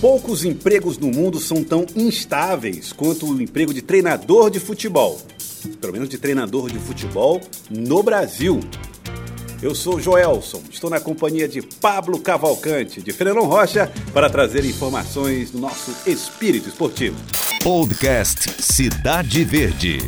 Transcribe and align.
Poucos 0.00 0.44
empregos 0.44 0.96
no 0.96 1.08
mundo 1.08 1.40
são 1.40 1.64
tão 1.64 1.84
instáveis 1.96 2.92
quanto 2.92 3.26
o 3.26 3.42
emprego 3.42 3.74
de 3.74 3.82
treinador 3.82 4.48
de 4.48 4.60
futebol. 4.60 5.20
Pelo 5.80 5.92
menos 5.92 6.08
de 6.08 6.16
treinador 6.16 6.70
de 6.70 6.78
futebol 6.78 7.40
no 7.68 8.00
Brasil. 8.00 8.60
Eu 9.60 9.74
sou 9.74 9.98
Joelson, 9.98 10.62
estou 10.70 10.88
na 10.88 11.00
companhia 11.00 11.48
de 11.48 11.60
Pablo 11.62 12.20
Cavalcante, 12.20 13.02
de 13.02 13.12
Fernando 13.12 13.40
Rocha, 13.40 13.92
para 14.14 14.30
trazer 14.30 14.64
informações 14.64 15.50
do 15.50 15.58
nosso 15.58 15.92
espírito 16.08 16.68
esportivo. 16.68 17.16
Podcast 17.60 18.62
Cidade 18.62 19.42
Verde. 19.42 19.98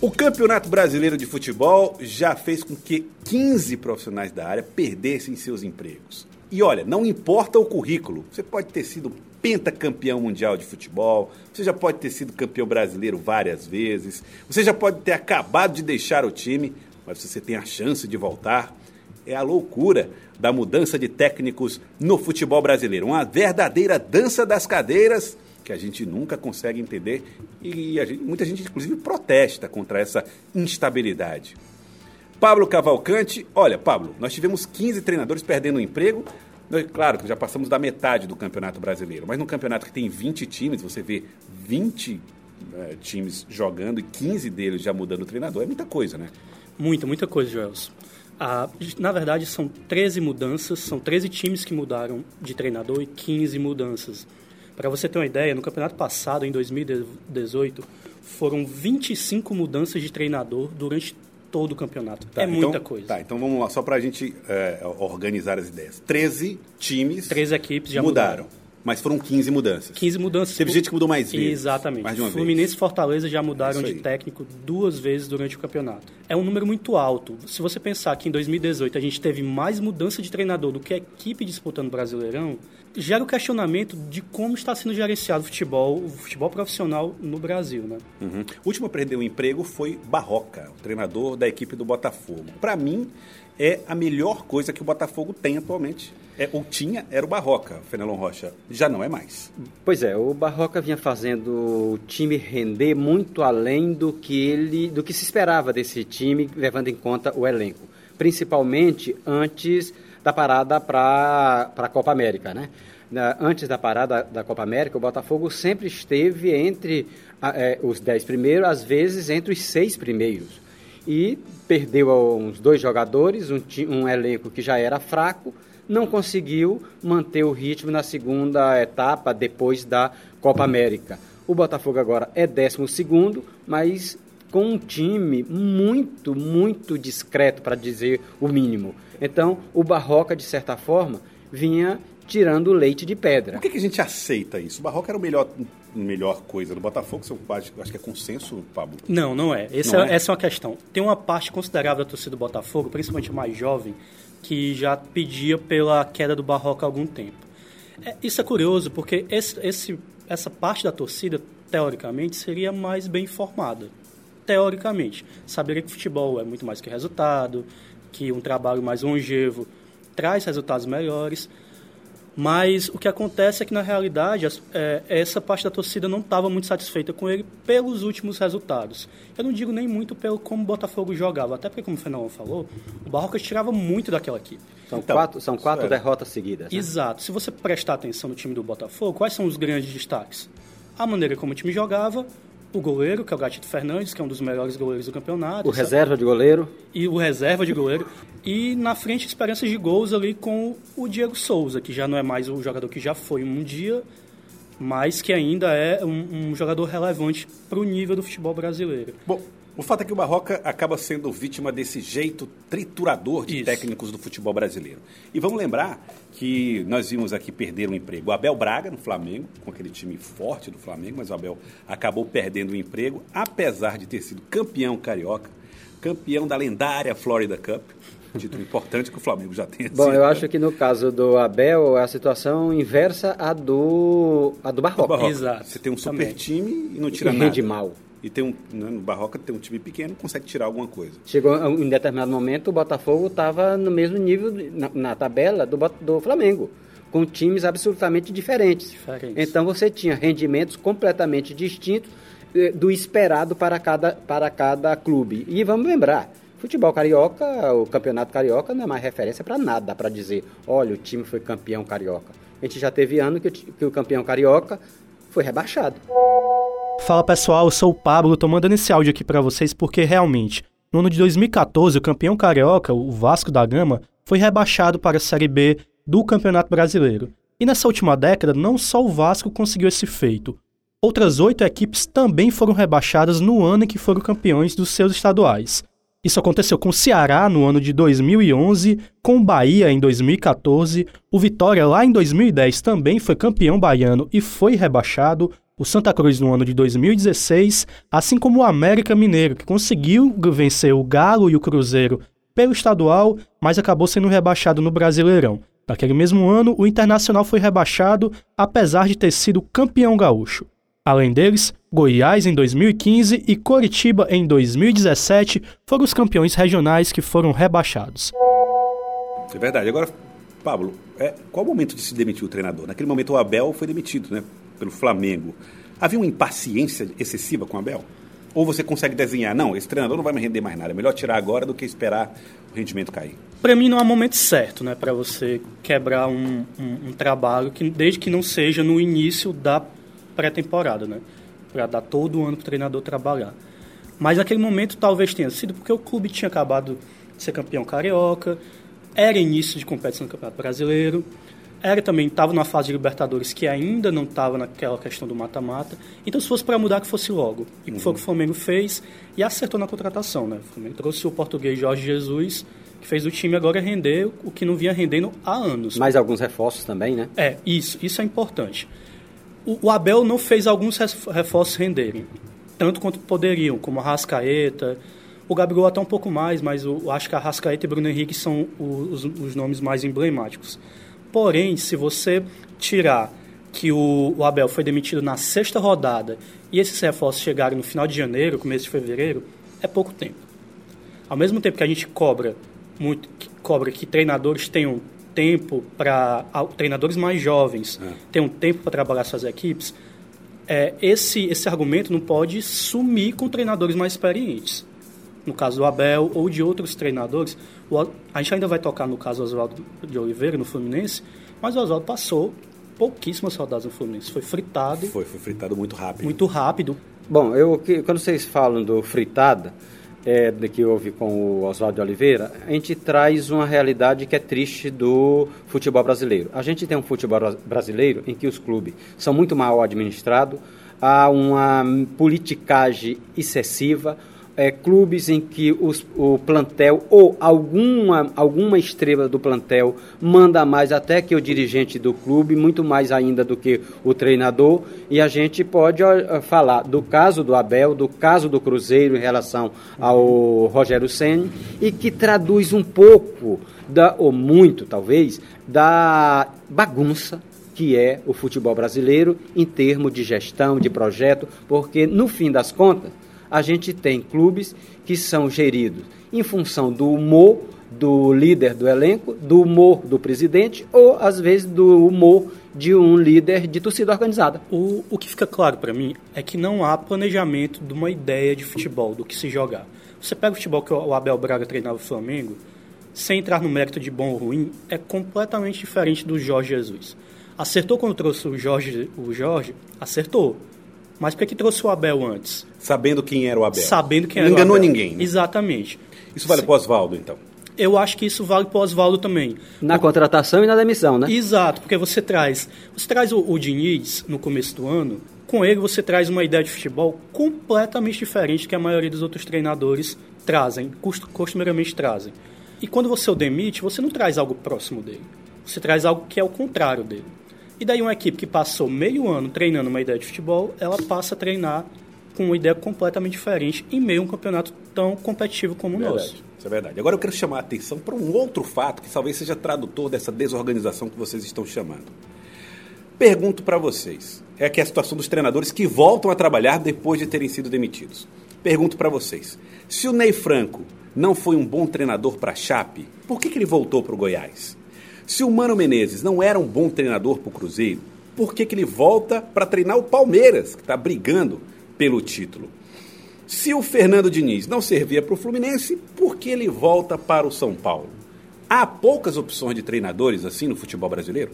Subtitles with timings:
[0.00, 5.64] O Campeonato Brasileiro de Futebol já fez com que 15 profissionais da área perdessem seus
[5.64, 6.30] empregos.
[6.52, 11.64] E olha, não importa o currículo, você pode ter sido pentacampeão mundial de futebol, você
[11.64, 16.26] já pode ter sido campeão brasileiro várias vezes, você já pode ter acabado de deixar
[16.26, 16.74] o time,
[17.06, 18.76] mas você tem a chance de voltar.
[19.26, 23.06] É a loucura da mudança de técnicos no futebol brasileiro.
[23.06, 27.22] Uma verdadeira dança das cadeiras que a gente nunca consegue entender
[27.62, 30.22] e gente, muita gente, inclusive, protesta contra essa
[30.54, 31.54] instabilidade.
[32.42, 36.24] Pablo Cavalcante, olha, Pablo, nós tivemos 15 treinadores perdendo o emprego.
[36.92, 40.44] Claro que já passamos da metade do Campeonato Brasileiro, mas num campeonato que tem 20
[40.46, 41.22] times, você vê
[41.64, 42.20] 20
[42.74, 46.30] é, times jogando e 15 deles já mudando o treinador, é muita coisa, né?
[46.76, 47.92] Muita, muita coisa, Joelson.
[48.40, 53.56] Ah, na verdade, são 13 mudanças, são 13 times que mudaram de treinador e 15
[53.60, 54.26] mudanças.
[54.74, 57.84] Para você ter uma ideia, no campeonato passado, em 2018,
[58.20, 61.14] foram 25 mudanças de treinador durante
[61.52, 62.26] todo o campeonato.
[62.26, 63.06] Tá, é então, muita coisa.
[63.06, 66.02] Tá, então vamos lá, só para a gente é, organizar as ideias.
[66.04, 68.44] 13 times 13 equipes já mudaram.
[68.44, 68.62] mudaram.
[68.84, 69.96] Mas foram 15 mudanças.
[69.96, 70.56] 15 mudanças.
[70.56, 71.52] Teve gente que mudou mais vezes.
[71.52, 72.02] Exatamente.
[72.02, 72.72] Mais de uma Fluminense vez.
[72.72, 76.12] e Fortaleza já mudaram de técnico duas vezes durante o campeonato.
[76.28, 77.36] É um número muito alto.
[77.46, 80.94] Se você pensar que em 2018 a gente teve mais mudança de treinador do que
[80.94, 82.58] a equipe disputando o Brasileirão,
[82.96, 87.82] gera o questionamento de como está sendo gerenciado o futebol, o futebol profissional no Brasil,
[87.82, 87.98] né?
[88.20, 88.44] Uhum.
[88.64, 92.46] O último a perder o emprego foi Barroca, o treinador da equipe do Botafogo.
[92.60, 93.10] Para mim,
[93.58, 96.12] é a melhor coisa que o Botafogo tem atualmente.
[96.38, 98.52] É, ou tinha, era o Barroca, Fenelon Rocha.
[98.70, 99.52] Já não é mais.
[99.84, 105.02] Pois é, o Barroca vinha fazendo o time render muito além do que ele, do
[105.02, 107.86] que se esperava desse time, levando em conta o elenco.
[108.16, 109.92] Principalmente antes
[110.22, 112.68] da parada para a Copa América, né?
[113.38, 117.06] Antes da parada da Copa América, o Botafogo sempre esteve entre
[117.42, 120.60] é, os dez primeiros, às vezes entre os seis primeiros.
[121.06, 121.38] E
[121.68, 125.52] perdeu uns dois jogadores, um, um elenco que já era fraco,
[125.86, 131.18] não conseguiu manter o ritmo na segunda etapa depois da Copa América.
[131.46, 134.16] O Botafogo agora é 12 segundo, mas
[134.52, 138.94] com um time muito, muito discreto, para dizer o mínimo.
[139.20, 143.54] Então, o Barroca, de certa forma, vinha tirando o leite de pedra.
[143.54, 144.80] Por que, que a gente aceita isso?
[144.80, 145.48] O Barroca era o melhor,
[145.94, 147.34] melhor coisa do Botafogo, você
[147.80, 148.98] acho que é consenso, Pablo?
[149.08, 149.68] Não, não é.
[149.72, 150.14] Essa, não é.
[150.14, 150.76] essa é uma questão.
[150.92, 153.94] Tem uma parte considerável da torcida do Botafogo, principalmente mais jovem,
[154.42, 157.38] que já pedia pela queda do Barroca há algum tempo.
[158.04, 159.98] É, isso é curioso, porque esse, esse,
[160.28, 161.40] essa parte da torcida,
[161.70, 163.88] teoricamente, seria mais bem formada
[164.46, 165.24] teoricamente.
[165.46, 167.64] Saberia que futebol é muito mais que resultado,
[168.10, 169.66] que um trabalho mais longevo
[170.14, 171.48] traz resultados melhores.
[172.34, 176.48] Mas o que acontece é que, na realidade, é, essa parte da torcida não estava
[176.48, 179.06] muito satisfeita com ele pelos últimos resultados.
[179.36, 182.30] Eu não digo nem muito pelo como o Botafogo jogava, até porque, como o Fernando
[182.30, 182.66] falou,
[183.04, 184.62] o Barroca tirava muito daquela equipe.
[184.88, 186.72] São então, quatro, são quatro derrotas seguidas.
[186.72, 186.78] Né?
[186.78, 187.22] Exato.
[187.22, 190.48] Se você prestar atenção no time do Botafogo, quais são os grandes destaques?
[190.98, 192.26] A maneira como o time jogava,
[192.72, 195.68] o goleiro, que é o Gatito Fernandes, que é um dos melhores goleiros do campeonato.
[195.68, 195.84] O sabe?
[195.84, 196.68] reserva de goleiro.
[196.94, 198.06] E o reserva de goleiro.
[198.44, 202.22] E na frente, esperanças de gols ali com o Diego Souza, que já não é
[202.22, 204.02] mais o jogador que já foi um dia,
[204.78, 209.14] mas que ainda é um, um jogador relevante para o nível do futebol brasileiro.
[209.26, 209.40] Bom,
[209.74, 213.64] o fato é que o Barroca acaba sendo vítima desse jeito triturador de Isso.
[213.64, 214.98] técnicos do futebol brasileiro.
[215.32, 218.30] E vamos lembrar que nós vimos aqui perder o um emprego.
[218.30, 221.56] O Abel Braga no Flamengo, com aquele time forte do Flamengo, mas o Abel
[221.88, 225.50] acabou perdendo o emprego, apesar de ter sido campeão carioca,
[226.02, 227.82] campeão da lendária Florida Cup.
[228.36, 229.88] Título importante que o Flamengo já tem.
[229.94, 234.80] Bom, eu acho que no caso do Abel, a situação inversa à do, a do
[234.80, 235.02] Barroca.
[235.02, 235.30] Do Barroca.
[235.30, 235.66] Exato.
[235.66, 236.34] Você tem um super Também.
[236.34, 237.44] time e não tira e nada.
[237.44, 240.86] rende mal e tem um, né, no Barroca tem um time pequeno consegue tirar alguma
[240.86, 241.18] coisa.
[241.26, 246.20] Chegou em determinado momento o Botafogo estava no mesmo nível na, na tabela do, do
[246.20, 246.70] Flamengo,
[247.10, 248.90] com times absolutamente diferentes.
[248.90, 249.34] diferentes.
[249.36, 252.10] Então você tinha rendimentos completamente distintos
[252.54, 255.44] eh, do esperado para cada, para cada clube.
[255.48, 260.08] E vamos lembrar, futebol carioca, o campeonato carioca não é mais referência para nada, para
[260.08, 262.32] dizer, olha, o time foi campeão carioca.
[262.60, 264.78] A gente já teve ano que, que o campeão carioca
[265.30, 265.96] foi rebaixado.
[267.00, 270.62] Fala pessoal, eu sou o Pablo, tô mandando esse áudio aqui para vocês porque realmente,
[270.92, 275.20] no ano de 2014, o campeão carioca, o Vasco da Gama, foi rebaixado para a
[275.20, 277.32] Série B do Campeonato Brasileiro.
[277.58, 280.56] E nessa última década, não só o Vasco conseguiu esse feito.
[281.00, 285.82] Outras oito equipes também foram rebaixadas no ano em que foram campeões dos seus estaduais.
[286.24, 291.38] Isso aconteceu com o Ceará no ano de 2011, com o Bahia em 2014, o
[291.38, 296.52] Vitória lá em 2010 também foi campeão baiano e foi rebaixado, o Santa Cruz no
[296.52, 301.60] ano de 2016, assim como o América Mineiro, que conseguiu vencer o Galo e o
[301.60, 302.20] Cruzeiro
[302.54, 305.60] pelo estadual, mas acabou sendo rebaixado no Brasileirão.
[305.88, 310.66] Naquele mesmo ano, o Internacional foi rebaixado, apesar de ter sido campeão gaúcho.
[311.04, 317.50] Além deles, Goiás em 2015 e Coritiba em 2017 foram os campeões regionais que foram
[317.50, 318.30] rebaixados.
[319.52, 319.88] É verdade.
[319.88, 320.08] Agora,
[320.62, 322.86] Pablo, é, qual o momento de se demitir o treinador?
[322.86, 324.44] Naquele momento o Abel foi demitido, né,
[324.82, 325.54] pelo Flamengo.
[326.00, 328.04] Havia uma impaciência excessiva com o Abel?
[328.52, 331.12] Ou você consegue desenhar, não, esse treinador não vai me render mais nada, é melhor
[331.12, 332.34] tirar agora do que esperar
[332.72, 333.36] o rendimento cair?
[333.62, 337.88] Para mim não há momento certo, né, para você quebrar um, um, um trabalho que
[337.88, 339.80] desde que não seja no início da
[340.34, 341.20] pré-temporada, né?
[341.72, 343.54] Para dar todo o ano para o treinador trabalhar.
[344.18, 346.98] Mas naquele momento talvez tenha sido porque o clube tinha acabado
[347.36, 348.58] de ser campeão carioca,
[349.14, 351.24] era início de competição do Campeonato Brasileiro,
[351.82, 355.96] era também estava numa fase de Libertadores que ainda não estava naquela questão do mata-mata.
[356.26, 357.66] Então, se fosse para mudar, que fosse logo.
[357.86, 357.98] E uhum.
[357.98, 359.02] foi o que o Flamengo fez
[359.36, 360.58] e acertou na contratação, né?
[360.58, 362.64] O Flamengo trouxe o português Jorge Jesus,
[363.00, 365.96] que fez o time agora render o que não vinha rendendo há anos.
[365.98, 367.28] Mais alguns reforços também, né?
[367.36, 368.88] É, isso, isso é importante
[369.64, 372.26] o, Abel não fez alguns reforços renderem,
[372.76, 374.98] tanto quanto poderiam, como a Rascaeta,
[375.48, 378.34] o Gabriel até um pouco mais, mas eu acho que a Rascaeta e Bruno Henrique
[378.34, 380.78] são os, os nomes mais emblemáticos.
[381.32, 382.42] Porém, se você
[382.78, 383.32] tirar
[383.72, 386.36] que o, o, Abel foi demitido na sexta rodada
[386.70, 389.42] e esses reforços chegarem no final de janeiro, começo de fevereiro,
[389.80, 390.34] é pouco tempo.
[391.28, 392.54] Ao mesmo tempo que a gente cobra
[392.98, 395.00] muito, que cobra que treinadores tenham
[395.34, 396.44] tempo para
[396.76, 398.12] treinadores mais jovens é.
[398.30, 399.94] ter um tempo para trabalhar suas equipes,
[400.68, 404.84] é, esse, esse argumento não pode sumir com treinadores mais experientes.
[405.44, 407.56] No caso do Abel ou de outros treinadores,
[407.90, 407.98] o,
[408.32, 411.22] a gente ainda vai tocar no caso do Oswaldo de Oliveira, no Fluminense,
[411.60, 412.52] mas o Oswaldo passou
[412.96, 414.30] pouquíssimas rodadas no Fluminense.
[414.30, 415.06] Foi fritado.
[415.08, 416.24] Foi, foi fritado muito rápido.
[416.24, 416.96] Muito rápido.
[417.28, 419.72] Bom, eu, quando vocês falam do fritada,
[420.24, 424.36] é, de que houve com o Oswaldo de Oliveira, a gente traz uma realidade que
[424.36, 426.50] é triste do futebol brasileiro.
[426.52, 430.60] A gente tem um futebol brasileiro em que os clubes são muito mal administrados,
[431.00, 431.84] há uma
[432.16, 434.16] politicagem excessiva,
[434.56, 440.92] é, clubes em que os, o plantel ou alguma, alguma estrela do plantel manda mais
[440.92, 444.82] até que o dirigente do clube, muito mais ainda do que o treinador.
[445.08, 449.20] E a gente pode ó, falar do caso do Abel, do caso do Cruzeiro em
[449.20, 451.48] relação ao Rogério Senna,
[451.80, 453.58] e que traduz um pouco,
[453.88, 457.40] da, ou muito talvez, da bagunça
[457.74, 462.70] que é o futebol brasileiro em termos de gestão, de projeto, porque no fim das
[462.70, 463.10] contas
[463.52, 466.02] a gente tem clubes que são geridos
[466.32, 467.60] em função do humor
[467.90, 473.16] do líder do elenco, do humor do presidente ou, às vezes, do humor de um
[473.16, 474.62] líder de torcida organizada.
[474.70, 478.56] O, o que fica claro para mim é que não há planejamento de uma ideia
[478.56, 479.86] de futebol, do que se jogar.
[480.18, 482.56] Você pega o futebol que o Abel Braga treinava o Flamengo,
[483.12, 487.14] sem entrar no mérito de bom ou ruim, é completamente diferente do Jorge Jesus.
[487.58, 490.56] Acertou quando trouxe o Jorge, o Jorge acertou.
[491.20, 492.66] Mas por que, trouxe o Abel antes?
[492.82, 493.82] Sabendo quem era o Abel.
[493.82, 494.88] Sabendo quem Não era enganou o Abel.
[494.88, 495.14] ninguém.
[495.14, 495.22] Né?
[495.22, 495.98] Exatamente.
[496.34, 497.36] Isso vale para o Oswaldo, então?
[497.78, 499.56] Eu acho que isso vale para o Oswaldo também.
[499.80, 501.30] Na contratação e na demissão, né?
[501.30, 505.78] Exato, porque você traz, você traz o, o Diniz no começo do ano, com ele
[505.80, 510.90] você traz uma ideia de futebol completamente diferente que a maioria dos outros treinadores trazem,
[511.32, 512.32] costumeiramente trazem.
[512.80, 515.22] E quando você o demite, você não traz algo próximo dele.
[515.64, 517.24] Você traz algo que é o contrário dele.
[517.78, 521.34] E daí uma equipe que passou meio ano treinando uma ideia de futebol, ela passa
[521.34, 521.86] a treinar
[522.36, 526.36] com uma ideia completamente diferente em meio a um campeonato tão competitivo como o nosso.
[526.58, 527.00] Isso é verdade.
[527.00, 530.30] Agora eu quero chamar a atenção para um outro fato que talvez seja tradutor dessa
[530.30, 532.04] desorganização que vocês estão chamando.
[533.18, 537.20] Pergunto para vocês, é que é a situação dos treinadores que voltam a trabalhar depois
[537.20, 538.28] de terem sido demitidos.
[538.62, 539.58] Pergunto para vocês,
[539.88, 540.82] se o Ney Franco
[541.14, 544.18] não foi um bom treinador para a Chape, por que, que ele voltou para o
[544.18, 544.76] Goiás?
[545.26, 548.00] Se o Mano Menezes não era um bom treinador para o Cruzeiro,
[548.36, 551.60] por que, que ele volta para treinar o Palmeiras, que está brigando
[551.96, 552.68] pelo título?
[553.46, 557.50] Se o Fernando Diniz não servia para o Fluminense, por que ele volta para o
[557.50, 558.08] São Paulo?
[558.68, 561.52] Há poucas opções de treinadores assim no futebol brasileiro?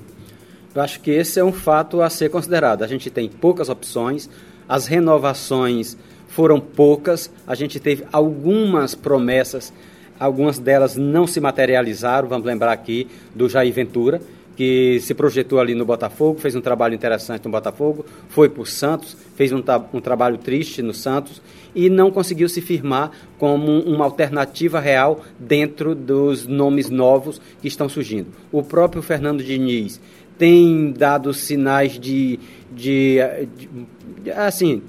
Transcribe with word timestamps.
Eu 0.74 0.82
acho 0.82 1.00
que 1.00 1.10
esse 1.10 1.40
é 1.40 1.44
um 1.44 1.52
fato 1.52 2.00
a 2.00 2.08
ser 2.08 2.30
considerado. 2.30 2.84
A 2.84 2.86
gente 2.86 3.10
tem 3.10 3.28
poucas 3.28 3.68
opções, 3.68 4.30
as 4.68 4.86
renovações 4.86 5.96
foram 6.28 6.60
poucas, 6.60 7.30
a 7.46 7.54
gente 7.54 7.80
teve 7.80 8.04
algumas 8.12 8.94
promessas 8.94 9.72
Algumas 10.18 10.58
delas 10.58 10.96
não 10.96 11.26
se 11.26 11.40
materializaram, 11.40 12.28
vamos 12.28 12.46
lembrar 12.46 12.72
aqui 12.72 13.06
do 13.34 13.48
Jair 13.48 13.72
Ventura, 13.72 14.20
que 14.58 14.98
se 14.98 15.14
projetou 15.14 15.60
ali 15.60 15.72
no 15.72 15.84
Botafogo, 15.84 16.40
fez 16.40 16.56
um 16.56 16.60
trabalho 16.60 16.92
interessante 16.92 17.44
no 17.44 17.50
Botafogo, 17.52 18.04
foi 18.28 18.48
para 18.48 18.60
o 18.60 18.66
Santos, 18.66 19.16
fez 19.36 19.52
um, 19.52 19.62
um, 19.92 20.00
trabalho 20.00 20.36
triste 20.36 20.82
no 20.82 20.92
Santos 20.92 21.40
e 21.76 21.88
não 21.88 22.10
conseguiu 22.10 22.48
se 22.48 22.60
firmar 22.60 23.12
como 23.38 23.80
uma 23.82 24.04
alternativa 24.04 24.80
real 24.80 25.22
dentro 25.38 25.94
dos 25.94 26.44
nomes 26.44 26.90
novos 26.90 27.40
que 27.62 27.68
estão 27.68 27.88
surgindo. 27.88 28.32
O 28.50 28.60
próprio 28.60 29.00
Fernando 29.00 29.44
Diniz 29.44 30.00
tem 30.36 30.90
dado 30.90 31.32
sinais 31.32 31.92
de, 31.92 32.40
de, 32.72 33.18
de, 34.24 34.32
assim, 34.32 34.82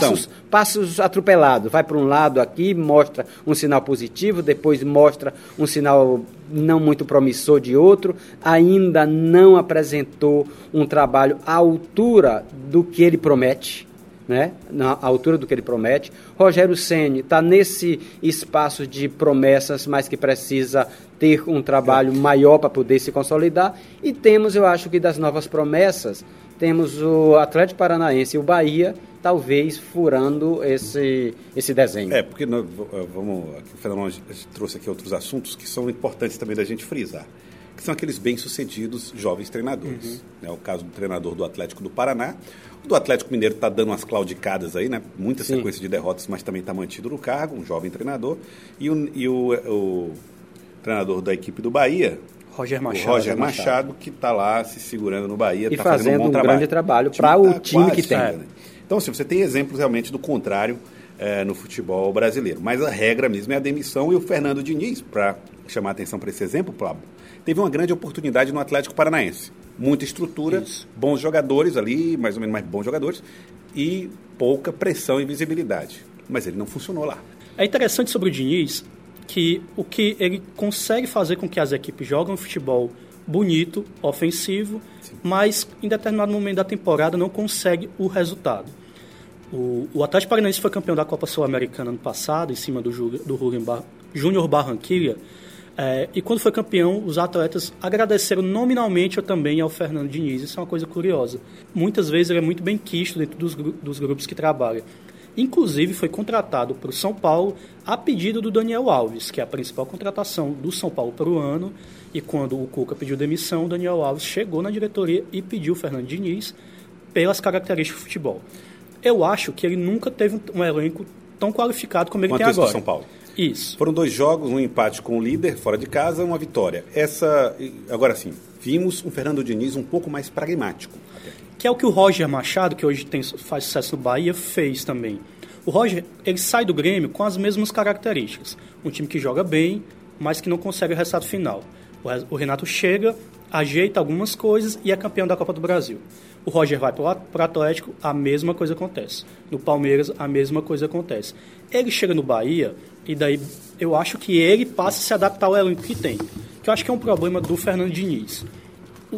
Passos, 0.00 0.28
passos 0.50 1.00
atropelados. 1.00 1.70
Vai 1.70 1.84
para 1.84 1.96
um 1.96 2.06
lado 2.06 2.40
aqui, 2.40 2.74
mostra 2.74 3.26
um 3.46 3.54
sinal 3.54 3.82
positivo, 3.82 4.42
depois 4.42 4.82
mostra 4.82 5.32
um 5.58 5.66
sinal 5.66 6.20
não 6.50 6.80
muito 6.80 7.04
promissor 7.04 7.60
de 7.60 7.76
outro. 7.76 8.14
Ainda 8.44 9.06
não 9.06 9.56
apresentou 9.56 10.46
um 10.72 10.86
trabalho 10.86 11.38
à 11.46 11.54
altura 11.54 12.44
do 12.70 12.84
que 12.84 13.02
ele 13.02 13.16
promete. 13.16 13.90
Né? 14.28 14.52
na 14.70 14.96
altura 15.02 15.36
do 15.36 15.48
que 15.48 15.52
ele 15.52 15.60
promete. 15.60 16.12
Rogério 16.38 16.76
Ceni 16.76 17.20
está 17.20 17.42
nesse 17.42 18.00
espaço 18.22 18.86
de 18.86 19.08
promessas, 19.08 19.84
mas 19.84 20.08
que 20.08 20.16
precisa 20.16 20.86
ter 21.18 21.42
um 21.46 21.60
trabalho 21.60 22.14
maior 22.14 22.56
para 22.56 22.70
poder 22.70 23.00
se 23.00 23.10
consolidar. 23.10 23.76
E 24.02 24.12
temos, 24.12 24.54
eu 24.54 24.64
acho 24.64 24.88
que 24.88 25.00
das 25.00 25.18
novas 25.18 25.48
promessas, 25.48 26.24
temos 26.62 27.02
o 27.02 27.34
Atlético 27.34 27.76
Paranaense 27.76 28.36
e 28.36 28.38
o 28.38 28.42
Bahia, 28.44 28.94
talvez 29.20 29.78
furando 29.78 30.62
esse, 30.62 31.34
esse 31.56 31.74
desenho. 31.74 32.14
É, 32.14 32.22
porque 32.22 32.46
nós, 32.46 32.64
vamos, 33.12 33.46
o 33.74 33.76
Fernando 33.78 34.14
trouxe 34.54 34.76
aqui 34.76 34.88
outros 34.88 35.12
assuntos 35.12 35.56
que 35.56 35.68
são 35.68 35.90
importantes 35.90 36.38
também 36.38 36.54
da 36.54 36.62
gente 36.62 36.84
frisar, 36.84 37.26
que 37.76 37.82
são 37.82 37.92
aqueles 37.92 38.16
bem-sucedidos 38.16 39.12
jovens 39.16 39.50
treinadores. 39.50 40.22
Uhum. 40.40 40.48
É 40.48 40.50
o 40.52 40.56
caso 40.56 40.84
do 40.84 40.92
treinador 40.92 41.34
do 41.34 41.44
Atlético 41.44 41.82
do 41.82 41.90
Paraná. 41.90 42.36
O 42.84 42.86
do 42.86 42.94
Atlético 42.94 43.32
Mineiro 43.32 43.56
está 43.56 43.68
dando 43.68 43.88
umas 43.88 44.04
claudicadas 44.04 44.76
aí, 44.76 44.88
né? 44.88 45.02
Muita 45.18 45.42
Sim. 45.42 45.56
sequência 45.56 45.80
de 45.80 45.88
derrotas, 45.88 46.28
mas 46.28 46.44
também 46.44 46.60
está 46.60 46.72
mantido 46.72 47.10
no 47.10 47.18
cargo, 47.18 47.56
um 47.56 47.66
jovem 47.66 47.90
treinador. 47.90 48.36
E 48.78 48.88
o, 48.88 49.10
e 49.12 49.28
o, 49.28 49.52
o 49.66 50.12
treinador 50.80 51.20
da 51.22 51.34
equipe 51.34 51.60
do 51.60 51.72
Bahia, 51.72 52.20
Roger 52.52 52.82
Machado. 52.82 53.08
O 53.08 53.12
Roger 53.12 53.36
Machado, 53.36 53.96
que 53.98 54.10
está 54.10 54.30
lá 54.30 54.62
se 54.62 54.78
segurando 54.78 55.26
no 55.26 55.36
Bahia. 55.36 55.68
E 55.70 55.76
tá 55.76 55.82
fazendo, 55.82 55.98
fazendo 55.98 56.14
um, 56.14 56.18
bom 56.24 56.28
um 56.28 56.30
trabalho. 56.30 56.58
grande 56.58 56.66
trabalho 56.66 57.10
para 57.10 57.38
o 57.38 57.54
tá 57.54 57.60
time 57.60 57.90
que 57.90 58.02
tem. 58.02 58.18
Né? 58.18 58.44
Então, 58.84 58.98
assim, 58.98 59.12
você 59.12 59.24
tem 59.24 59.40
exemplos 59.40 59.78
realmente 59.78 60.12
do 60.12 60.18
contrário 60.18 60.78
é, 61.18 61.44
no 61.44 61.54
futebol 61.54 62.12
brasileiro. 62.12 62.60
Mas 62.60 62.82
a 62.82 62.90
regra 62.90 63.28
mesmo 63.28 63.52
é 63.52 63.56
a 63.56 63.60
demissão 63.60 64.12
e 64.12 64.16
o 64.16 64.20
Fernando 64.20 64.62
Diniz, 64.62 65.00
para 65.00 65.36
chamar 65.66 65.90
a 65.90 65.92
atenção 65.92 66.18
para 66.18 66.28
esse 66.28 66.44
exemplo, 66.44 66.74
Pablo, 66.74 67.02
teve 67.44 67.58
uma 67.58 67.70
grande 67.70 67.92
oportunidade 67.92 68.52
no 68.52 68.60
Atlético 68.60 68.94
Paranaense. 68.94 69.50
Muita 69.78 70.04
estrutura, 70.04 70.58
Isso. 70.58 70.86
bons 70.94 71.20
jogadores 71.20 71.76
ali, 71.78 72.16
mais 72.18 72.34
ou 72.34 72.40
menos 72.40 72.52
mais 72.52 72.64
bons 72.66 72.84
jogadores, 72.84 73.22
e 73.74 74.10
pouca 74.36 74.70
pressão 74.70 75.20
e 75.20 75.24
visibilidade. 75.24 76.04
Mas 76.28 76.46
ele 76.46 76.56
não 76.58 76.66
funcionou 76.66 77.04
lá. 77.04 77.16
É 77.56 77.64
interessante 77.64 78.10
sobre 78.10 78.28
o 78.28 78.32
Diniz 78.32 78.84
que 79.26 79.62
o 79.76 79.84
que 79.84 80.16
ele 80.18 80.42
consegue 80.56 81.06
fazer 81.06 81.36
com 81.36 81.48
que 81.48 81.60
as 81.60 81.72
equipes 81.72 82.06
joguem 82.06 82.34
um 82.34 82.36
futebol 82.36 82.90
bonito, 83.26 83.84
ofensivo, 84.02 84.80
Sim. 85.00 85.14
mas 85.22 85.66
em 85.82 85.88
determinado 85.88 86.32
momento 86.32 86.56
da 86.56 86.64
temporada 86.64 87.16
não 87.16 87.28
consegue 87.28 87.88
o 87.98 88.06
resultado. 88.06 88.66
O, 89.52 89.88
o 89.92 90.02
Atlético 90.02 90.30
Paranaense 90.30 90.60
foi 90.60 90.70
campeão 90.70 90.96
da 90.96 91.04
Copa 91.04 91.26
Sul-Americana 91.26 91.90
ano 91.90 91.98
passado, 91.98 92.52
em 92.52 92.56
cima 92.56 92.80
do, 92.80 92.90
do 92.90 93.60
Bar, 93.60 93.82
Júnior 94.14 94.48
Barranquilla, 94.48 95.16
é, 95.76 96.08
e 96.14 96.20
quando 96.20 96.38
foi 96.38 96.52
campeão, 96.52 97.02
os 97.04 97.16
atletas 97.16 97.72
agradeceram 97.80 98.42
nominalmente 98.42 99.20
também 99.22 99.60
ao 99.60 99.68
Fernando 99.68 100.10
Diniz. 100.10 100.42
Isso 100.42 100.58
é 100.58 100.62
uma 100.62 100.66
coisa 100.66 100.86
curiosa. 100.86 101.40
Muitas 101.74 102.10
vezes 102.10 102.30
ele 102.30 102.40
é 102.40 102.42
muito 102.42 102.62
bem 102.62 102.76
quisto 102.76 103.18
dentro 103.18 103.38
dos, 103.38 103.54
dos 103.54 103.98
grupos 103.98 104.26
que 104.26 104.34
trabalha. 104.34 104.84
Inclusive, 105.36 105.94
foi 105.94 106.08
contratado 106.08 106.74
para 106.74 106.90
o 106.90 106.92
São 106.92 107.14
Paulo 107.14 107.56
a 107.86 107.96
pedido 107.96 108.40
do 108.40 108.50
Daniel 108.50 108.90
Alves, 108.90 109.30
que 109.30 109.40
é 109.40 109.44
a 109.44 109.46
principal 109.46 109.86
contratação 109.86 110.52
do 110.52 110.70
São 110.70 110.90
Paulo 110.90 111.12
para 111.12 111.28
o 111.28 111.38
ano. 111.38 111.72
E 112.12 112.20
quando 112.20 112.60
o 112.60 112.66
Cuca 112.66 112.94
pediu 112.94 113.16
demissão, 113.16 113.64
o 113.64 113.68
Daniel 113.68 114.02
Alves 114.04 114.24
chegou 114.24 114.60
na 114.60 114.70
diretoria 114.70 115.24
e 115.32 115.40
pediu 115.40 115.72
o 115.72 115.76
Fernando 115.76 116.06
Diniz 116.06 116.54
pelas 117.14 117.40
características 117.40 118.00
do 118.00 118.04
futebol. 118.04 118.42
Eu 119.02 119.24
acho 119.24 119.52
que 119.52 119.66
ele 119.66 119.76
nunca 119.76 120.10
teve 120.10 120.38
um 120.54 120.62
elenco 120.62 121.06
tão 121.38 121.50
qualificado 121.50 122.10
como 122.10 122.24
ele 122.24 122.32
Quanto 122.34 122.42
tem 122.42 122.50
agora. 122.50 122.70
São 122.70 122.82
Paulo. 122.82 123.04
Isso. 123.36 123.78
Foram 123.78 123.94
dois 123.94 124.12
jogos, 124.12 124.50
um 124.50 124.60
empate 124.60 125.00
com 125.00 125.18
o 125.18 125.22
líder 125.22 125.56
fora 125.56 125.78
de 125.78 125.86
casa, 125.86 126.22
uma 126.22 126.36
vitória. 126.36 126.84
Essa, 126.94 127.56
agora 127.88 128.14
sim, 128.14 128.32
vimos 128.60 129.02
um 129.04 129.10
Fernando 129.10 129.42
Diniz 129.42 129.74
um 129.74 129.82
pouco 129.82 130.10
mais 130.10 130.28
pragmático 130.28 130.98
que 131.62 131.68
é 131.68 131.70
o 131.70 131.76
que 131.76 131.86
o 131.86 131.90
Roger 131.90 132.28
Machado, 132.28 132.74
que 132.74 132.84
hoje 132.84 133.06
tem, 133.06 133.22
faz 133.22 133.62
sucesso 133.62 133.94
no 133.94 134.02
Bahia, 134.02 134.34
fez 134.34 134.84
também. 134.84 135.20
O 135.64 135.70
Roger, 135.70 136.04
ele 136.26 136.36
sai 136.36 136.64
do 136.64 136.74
Grêmio 136.74 137.08
com 137.08 137.22
as 137.22 137.36
mesmas 137.36 137.70
características. 137.70 138.58
Um 138.84 138.90
time 138.90 139.06
que 139.06 139.20
joga 139.20 139.44
bem, 139.44 139.80
mas 140.18 140.40
que 140.40 140.48
não 140.48 140.58
consegue 140.58 140.92
o 140.92 140.96
resultado 140.96 141.24
final. 141.24 141.62
O 142.28 142.34
Renato 142.34 142.66
chega, 142.66 143.14
ajeita 143.48 144.00
algumas 144.00 144.34
coisas 144.34 144.76
e 144.84 144.90
é 144.90 144.96
campeão 144.96 145.24
da 145.24 145.36
Copa 145.36 145.52
do 145.52 145.60
Brasil. 145.60 145.98
O 146.44 146.50
Roger 146.50 146.80
vai 146.80 146.92
para 146.92 147.20
o 147.32 147.42
Atlético, 147.44 147.94
a 148.02 148.12
mesma 148.12 148.52
coisa 148.54 148.72
acontece. 148.72 149.24
No 149.48 149.60
Palmeiras, 149.60 150.10
a 150.18 150.26
mesma 150.26 150.62
coisa 150.62 150.86
acontece. 150.86 151.32
Ele 151.70 151.92
chega 151.92 152.12
no 152.12 152.24
Bahia 152.24 152.74
e 153.06 153.14
daí 153.14 153.40
eu 153.78 153.94
acho 153.94 154.18
que 154.18 154.36
ele 154.36 154.66
passa 154.66 154.98
a 154.98 155.02
se 155.02 155.14
adaptar 155.14 155.46
ao 155.46 155.56
elenco 155.56 155.82
que 155.82 155.94
tem. 155.94 156.18
Que 156.60 156.68
eu 156.68 156.72
acho 156.72 156.84
que 156.84 156.90
é 156.90 156.94
um 156.94 156.98
problema 156.98 157.40
do 157.40 157.56
Fernando 157.56 157.92
Diniz 157.92 158.44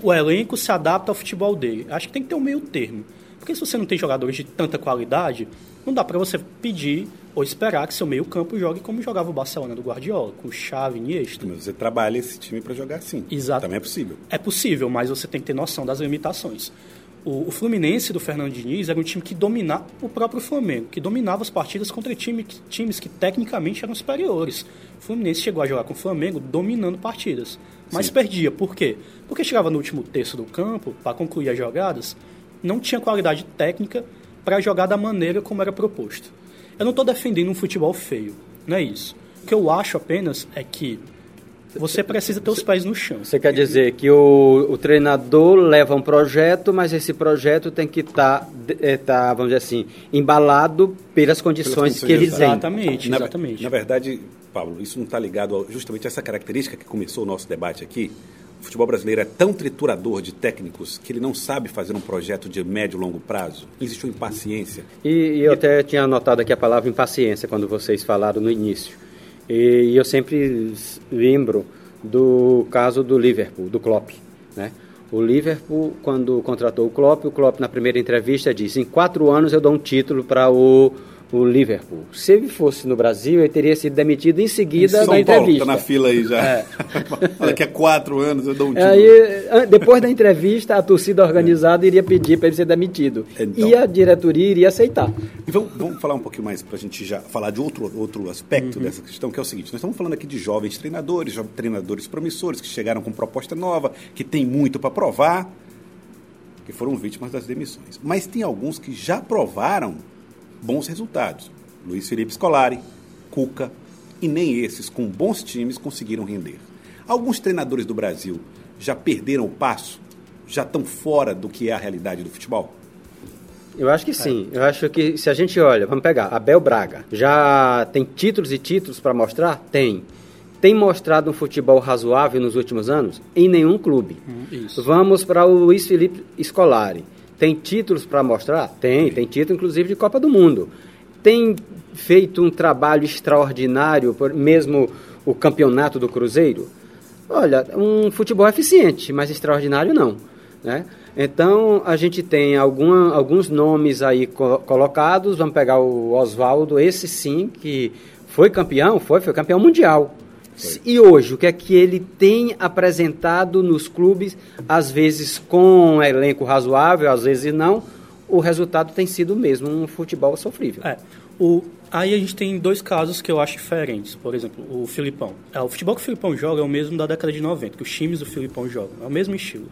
o 0.03 0.13
elenco 0.13 0.57
se 0.57 0.71
adapta 0.73 1.11
ao 1.11 1.15
futebol 1.15 1.55
dele. 1.55 1.87
Acho 1.91 2.09
que 2.09 2.13
tem 2.13 2.23
que 2.23 2.29
ter 2.29 2.35
um 2.35 2.41
meio 2.41 2.61
termo. 2.61 3.05
Porque 3.39 3.55
se 3.55 3.61
você 3.61 3.77
não 3.77 3.87
tem 3.87 3.99
jogadores 3.99 4.37
de 4.37 4.45
tanta 4.45 4.79
qualidade, 4.79 5.47
não 5.85 5.93
dá 5.93 6.03
para 6.03 6.19
você 6.19 6.39
pedir 6.39 7.07
ou 7.35 7.43
esperar 7.43 7.87
que 7.87 7.95
seu 7.95 8.07
meio 8.07 8.25
campo 8.25 8.59
jogue 8.59 8.81
como 8.81 9.03
jogava 9.03 9.29
o 9.29 9.33
Barcelona 9.33 9.75
do 9.75 9.83
Guardiola, 9.83 10.33
com 10.41 10.51
Xavi, 10.51 10.99
Iniesta. 10.99 11.45
Mas 11.47 11.65
você 11.65 11.73
trabalha 11.73 12.19
esse 12.19 12.39
time 12.39 12.61
para 12.61 12.75
jogar 12.75 12.97
assim. 12.97 13.25
Exato. 13.31 13.63
Também 13.63 13.77
é 13.77 13.81
possível. 13.81 14.17
É 14.31 14.39
possível, 14.39 14.89
mas 14.89 15.11
você 15.11 15.27
tem 15.27 15.41
que 15.41 15.47
ter 15.47 15.55
noção 15.55 15.85
das 15.85 16.01
limitações. 16.01 16.73
O, 17.25 17.49
o 17.49 17.51
Fluminense 17.51 18.13
do 18.13 18.21
Fernando 18.21 18.53
Diniz 18.53 18.89
era 18.89 19.01
um 19.01 19.03
time 19.03 19.23
que 19.23 19.35
dominava 19.35 19.87
o 20.03 20.09
próprio 20.09 20.41
Flamengo, 20.41 20.89
que 20.91 21.01
dominava 21.01 21.43
as 21.43 21.51
partidas 21.51 21.91
contra 21.91 22.15
time, 22.15 22.45
times 22.69 23.01
que 23.01 23.09
tecnicamente 23.09 23.83
eram 23.83 23.95
superiores. 23.95 24.65
O 24.99 25.03
Fluminense 25.03 25.41
chegou 25.41 25.63
a 25.63 25.67
jogar 25.67 25.85
com 25.85 25.95
o 25.95 25.97
Flamengo 25.97 26.39
dominando 26.39 26.99
partidas, 26.99 27.59
mas 27.95 28.07
Sim. 28.07 28.13
perdia. 28.13 28.51
Por 28.51 28.75
quê? 28.75 28.97
Porque 29.29 29.45
chegava 29.45 29.71
no 29.71 29.79
último 29.79 30.03
terço 30.03 30.37
do 30.37 30.45
campo, 30.45 30.95
para 31.03 31.17
concluir 31.17 31.49
as 31.49 31.57
jogadas, 31.57 32.17
não 32.63 32.81
tinha 32.81 33.01
qualidade 33.01 33.45
técnica 33.57 34.05
para 34.45 34.61
jogar 34.61 34.87
da 34.87 34.97
maneira 34.97 35.41
como 35.41 35.63
era 35.63 35.73
proposto. 35.73 36.31
Eu 36.79 36.85
não 36.85 36.91
estou 36.91 37.05
defendendo 37.05 37.49
um 37.51 37.55
futebol 37.55 37.95
feio, 37.95 38.35
não 38.67 38.77
é 38.77 38.83
isso. 38.83 39.17
O 39.43 39.47
que 39.47 39.55
eu 39.55 39.71
acho 39.71 39.97
apenas 39.97 40.49
é 40.55 40.65
que 40.65 40.99
você 41.77 42.03
precisa 42.03 42.41
ter 42.41 42.51
os 42.51 42.63
pés 42.63 42.85
no 42.85 42.95
chão. 42.95 43.25
Você 43.25 43.39
quer 43.39 43.53
dizer 43.53 43.93
que 43.93 44.11
o, 44.11 44.67
o 44.71 44.79
treinador 44.79 45.57
leva 45.57 45.95
um 45.95 46.03
projeto, 46.03 46.73
mas 46.73 46.93
esse 46.93 47.13
projeto 47.13 47.71
tem 47.71 47.87
que 47.87 48.01
estar, 48.01 48.41
tá, 48.41 48.49
é, 48.81 48.97
tá, 48.97 49.35
vamos 49.35 49.53
dizer 49.53 49.65
assim, 49.65 49.87
embalado 50.13 50.97
pelas 51.15 51.41
condições, 51.41 51.75
pelas 51.75 52.01
condições 52.01 52.07
que 52.07 52.13
ele 52.13 52.31
tem. 52.31 52.47
Exatamente, 52.47 53.11
exatamente. 53.11 53.63
Na, 53.63 53.71
na 53.71 53.77
verdade, 53.77 54.21
Pablo, 54.53 54.81
isso 54.81 54.99
não 54.99 55.05
está 55.05 55.19
ligado 55.19 55.57
a, 55.57 55.73
justamente 55.73 56.07
a 56.07 56.09
essa 56.09 56.23
característica 56.23 56.77
que 56.77 56.85
começou 56.85 57.25
o 57.25 57.27
nosso 57.27 57.49
debate 57.49 57.83
aqui. 57.83 58.11
O 58.61 58.65
futebol 58.65 58.87
brasileiro 58.87 59.21
é 59.21 59.25
tão 59.27 59.53
triturador 59.53 60.23
de 60.23 60.33
técnicos 60.33 60.97
que 60.97 61.13
ele 61.13 61.21
não 61.21 61.35
sabe 61.35 61.69
fazer 61.69 61.95
um 61.95 62.01
projeto 62.01 62.49
de 62.49 62.65
médio 62.65 62.97
e 62.97 63.01
longo 63.01 63.21
prazo. 63.21 63.69
Existe 63.79 64.07
uma 64.07 64.11
impaciência. 64.11 64.85
E, 65.05 65.09
e 65.11 65.41
eu 65.41 65.53
até 65.53 65.83
tinha 65.83 66.05
anotado 66.05 66.41
aqui 66.41 66.53
a 66.53 66.57
palavra 66.57 66.89
impaciência 66.89 67.47
quando 67.47 67.69
vocês 67.69 68.03
falaram 68.03 68.41
no 68.41 68.51
início. 68.51 69.04
E 69.49 69.95
eu 69.95 70.05
sempre 70.05 70.73
lembro 71.11 71.65
do 72.03 72.67
caso 72.71 73.03
do 73.03 73.19
Liverpool, 73.19 73.69
do 73.69 73.81
Klopp, 73.81 74.11
né? 74.57 74.73
O 75.13 75.23
Liverpool, 75.23 75.93
quando 76.03 76.43
contratou 76.43 76.87
o 76.87 76.91
Klopp, 76.91 77.25
o 77.25 77.31
Klopp 77.31 77.61
na 77.61 77.69
primeira 77.69 77.99
entrevista 77.99 78.53
disse: 78.53 78.81
em 78.81 78.85
quatro 78.85 79.31
anos 79.31 79.53
eu 79.53 79.61
dou 79.61 79.73
um 79.73 79.79
título 79.79 80.25
para 80.25 80.51
o 80.51 80.93
o 81.39 81.47
Liverpool. 81.47 82.05
Se 82.13 82.33
ele 82.33 82.49
fosse 82.49 82.87
no 82.87 82.97
Brasil, 82.97 83.41
ele 83.41 83.49
teria 83.49 83.75
sido 83.75 83.95
demitido 83.95 84.41
em 84.41 84.49
seguida 84.49 84.99
em 84.99 85.05
São 85.05 85.15
da 85.15 85.21
entrevista. 85.21 85.65
Paulo, 85.65 85.67
tá 85.67 85.67
na 85.67 85.79
fila 85.79 86.09
aí 86.09 86.25
já. 86.25 86.39
É. 86.39 86.67
Daqui 87.39 87.63
a 87.63 87.67
quatro 87.67 88.21
anos 88.21 88.47
eu 88.47 88.55
dou 88.55 88.69
um 88.69 88.75
título. 88.75 88.91
Aí, 88.91 89.67
depois 89.69 90.01
da 90.01 90.09
entrevista, 90.09 90.77
a 90.77 90.83
torcida 90.83 91.25
organizada 91.25 91.87
iria 91.87 92.03
pedir 92.03 92.39
para 92.39 92.49
ele 92.49 92.57
ser 92.57 92.65
demitido. 92.65 93.27
Então, 93.39 93.69
e 93.69 93.75
a 93.75 93.87
diretoria 93.87 94.47
iria 94.47 94.69
aceitar. 94.69 95.13
E 95.47 95.51
vamos, 95.51 95.73
vamos 95.77 96.01
falar 96.01 96.15
um 96.15 96.21
pouquinho 96.21 96.45
mais 96.45 96.63
para 96.63 96.77
a 96.77 96.79
gente 96.79 97.05
já 97.05 97.21
falar 97.21 97.51
de 97.51 97.61
outro, 97.61 97.91
outro 97.97 98.29
aspecto 98.31 98.79
uhum. 98.79 98.85
dessa 98.85 99.03
questão, 99.03 99.31
que 99.31 99.39
é 99.39 99.43
o 99.43 99.45
seguinte: 99.45 99.67
nós 99.67 99.75
estamos 99.75 99.97
falando 99.97 100.13
aqui 100.13 100.27
de 100.27 100.39
jovens 100.39 100.79
treinadores, 100.79 101.39
treinadores 101.57 102.07
promissores 102.07 102.61
que 102.61 102.67
chegaram 102.67 103.03
com 103.03 103.13
proposta 103.13 103.55
nova, 103.55 103.93
que 104.15 104.25
tem 104.25 104.45
muito 104.45 104.79
para 104.79 104.91
provar, 104.91 105.51
que 106.65 106.73
foram 106.73 106.97
vítimas 106.97 107.31
das 107.31 107.47
demissões. 107.47 108.01
Mas 108.03 108.27
tem 108.27 108.43
alguns 108.43 108.79
que 108.79 108.93
já 108.93 109.21
provaram 109.21 109.97
bons 110.65 110.87
resultados. 110.87 111.51
Luiz 111.87 112.09
Felipe 112.09 112.33
Scolari, 112.33 112.81
Cuca, 113.31 113.71
e 114.23 114.27
nem 114.27 114.61
esses 114.61 114.89
com 114.89 115.07
bons 115.07 115.43
times 115.43 115.77
conseguiram 115.77 116.25
render. 116.25 116.59
Alguns 117.07 117.39
treinadores 117.39 117.85
do 117.85 117.93
Brasil 117.93 118.41
já 118.81 118.95
perderam 118.95 119.45
o 119.45 119.51
passo? 119.51 120.01
Já 120.47 120.63
estão 120.63 120.85
fora 120.85 121.35
do 121.35 121.49
que 121.49 121.69
é 121.69 121.73
a 121.73 121.79
realidade 121.79 122.23
do 122.23 122.31
futebol? 122.31 122.73
Eu 123.77 123.91
acho 123.91 124.05
que 124.05 124.15
sim. 124.15 124.49
Eu 124.53 124.63
acho 124.63 124.89
que 124.89 125.19
se 125.19 125.29
a 125.29 125.35
gente 125.35 125.59
olha, 125.61 125.87
vamos 125.87 126.03
pegar, 126.03 126.29
Abel 126.29 126.61
Braga, 126.61 127.05
já 127.11 127.87
tem 127.93 128.05
títulos 128.05 128.53
e 128.53 128.59
títulos 128.59 129.01
para 129.01 129.13
mostrar? 129.13 129.57
Tem. 129.71 130.05
Tem 130.61 130.75
mostrado 130.75 131.31
um 131.31 131.35
futebol 131.35 131.79
razoável 131.79 132.41
nos 132.41 132.57
últimos 132.57 132.89
anos? 132.89 133.21
Em 133.35 133.49
nenhum 133.49 133.77
clube. 133.77 134.17
Hum, 134.27 134.47
isso. 134.51 134.83
Vamos 134.83 135.25
para 135.25 135.45
o 135.45 135.53
Luiz 135.53 135.87
Felipe 135.87 136.25
Scolari. 136.43 137.05
Tem 137.45 137.55
títulos 137.55 138.07
para 138.07 138.23
mostrar? 138.23 138.69
Tem. 138.69 139.13
Tem 139.13 139.27
título, 139.27 139.57
inclusive, 139.57 139.91
de 139.91 139.95
Copa 139.95 140.19
do 140.19 140.31
Mundo. 140.31 140.71
Tem 141.23 141.55
feito 141.93 142.43
um 142.43 142.49
trabalho 142.49 143.05
extraordinário, 143.05 144.17
mesmo 144.33 144.89
o 145.27 145.35
campeonato 145.35 145.99
do 145.99 146.09
Cruzeiro? 146.09 146.71
Olha, 147.29 147.67
um 147.77 148.11
futebol 148.11 148.49
eficiente, 148.49 149.13
mas 149.13 149.29
extraordinário 149.29 149.93
não. 149.93 150.17
Né? 150.63 150.87
Então, 151.15 151.83
a 151.85 151.97
gente 151.97 152.23
tem 152.23 152.57
alguma, 152.57 153.15
alguns 153.15 153.51
nomes 153.51 154.01
aí 154.01 154.27
co- 154.27 154.61
colocados. 154.61 155.37
Vamos 155.37 155.53
pegar 155.53 155.79
o 155.79 156.15
Oswaldo, 156.15 156.81
esse 156.81 157.07
sim, 157.07 157.49
que 157.49 157.93
foi 158.29 158.49
campeão, 158.49 158.99
foi, 158.99 159.21
foi 159.21 159.35
campeão 159.35 159.61
mundial. 159.61 160.15
E 160.85 161.01
hoje, 161.01 161.35
o 161.35 161.39
que 161.39 161.47
é 161.47 161.53
que 161.53 161.75
ele 161.75 162.01
tem 162.01 162.55
apresentado 162.59 163.63
nos 163.63 163.89
clubes, 163.89 164.37
às 164.69 164.91
vezes 164.91 165.39
com 165.39 165.97
um 165.97 166.03
elenco 166.03 166.45
razoável, 166.45 167.11
às 167.11 167.25
vezes 167.25 167.53
não, 167.53 167.83
o 168.29 168.41
resultado 168.41 168.93
tem 168.93 169.07
sido 169.07 169.35
o 169.35 169.37
mesmo, 169.37 169.69
um 169.69 169.87
futebol 169.87 170.37
sofrível. 170.37 170.83
É. 170.85 170.97
O, 171.39 171.63
aí 171.91 172.15
a 172.15 172.19
gente 172.19 172.35
tem 172.35 172.59
dois 172.59 172.81
casos 172.81 173.21
que 173.21 173.31
eu 173.31 173.41
acho 173.41 173.55
diferentes. 173.55 174.15
Por 174.15 174.35
exemplo, 174.35 174.65
o 174.71 174.87
Filipão. 174.87 175.35
É, 175.53 175.61
o 175.61 175.69
futebol 175.69 175.95
que 175.95 176.01
o 176.01 176.05
Filipão 176.05 176.37
joga 176.37 176.61
é 176.61 176.65
o 176.65 176.69
mesmo 176.69 176.97
da 176.97 177.07
década 177.07 177.33
de 177.33 177.41
90, 177.41 177.77
que 177.77 177.83
os 177.83 177.91
times 177.91 178.21
do 178.21 178.27
Filipão 178.27 178.69
jogam. 178.69 178.97
É 179.03 179.07
o 179.07 179.11
mesmo 179.11 179.35
estilo. 179.35 179.67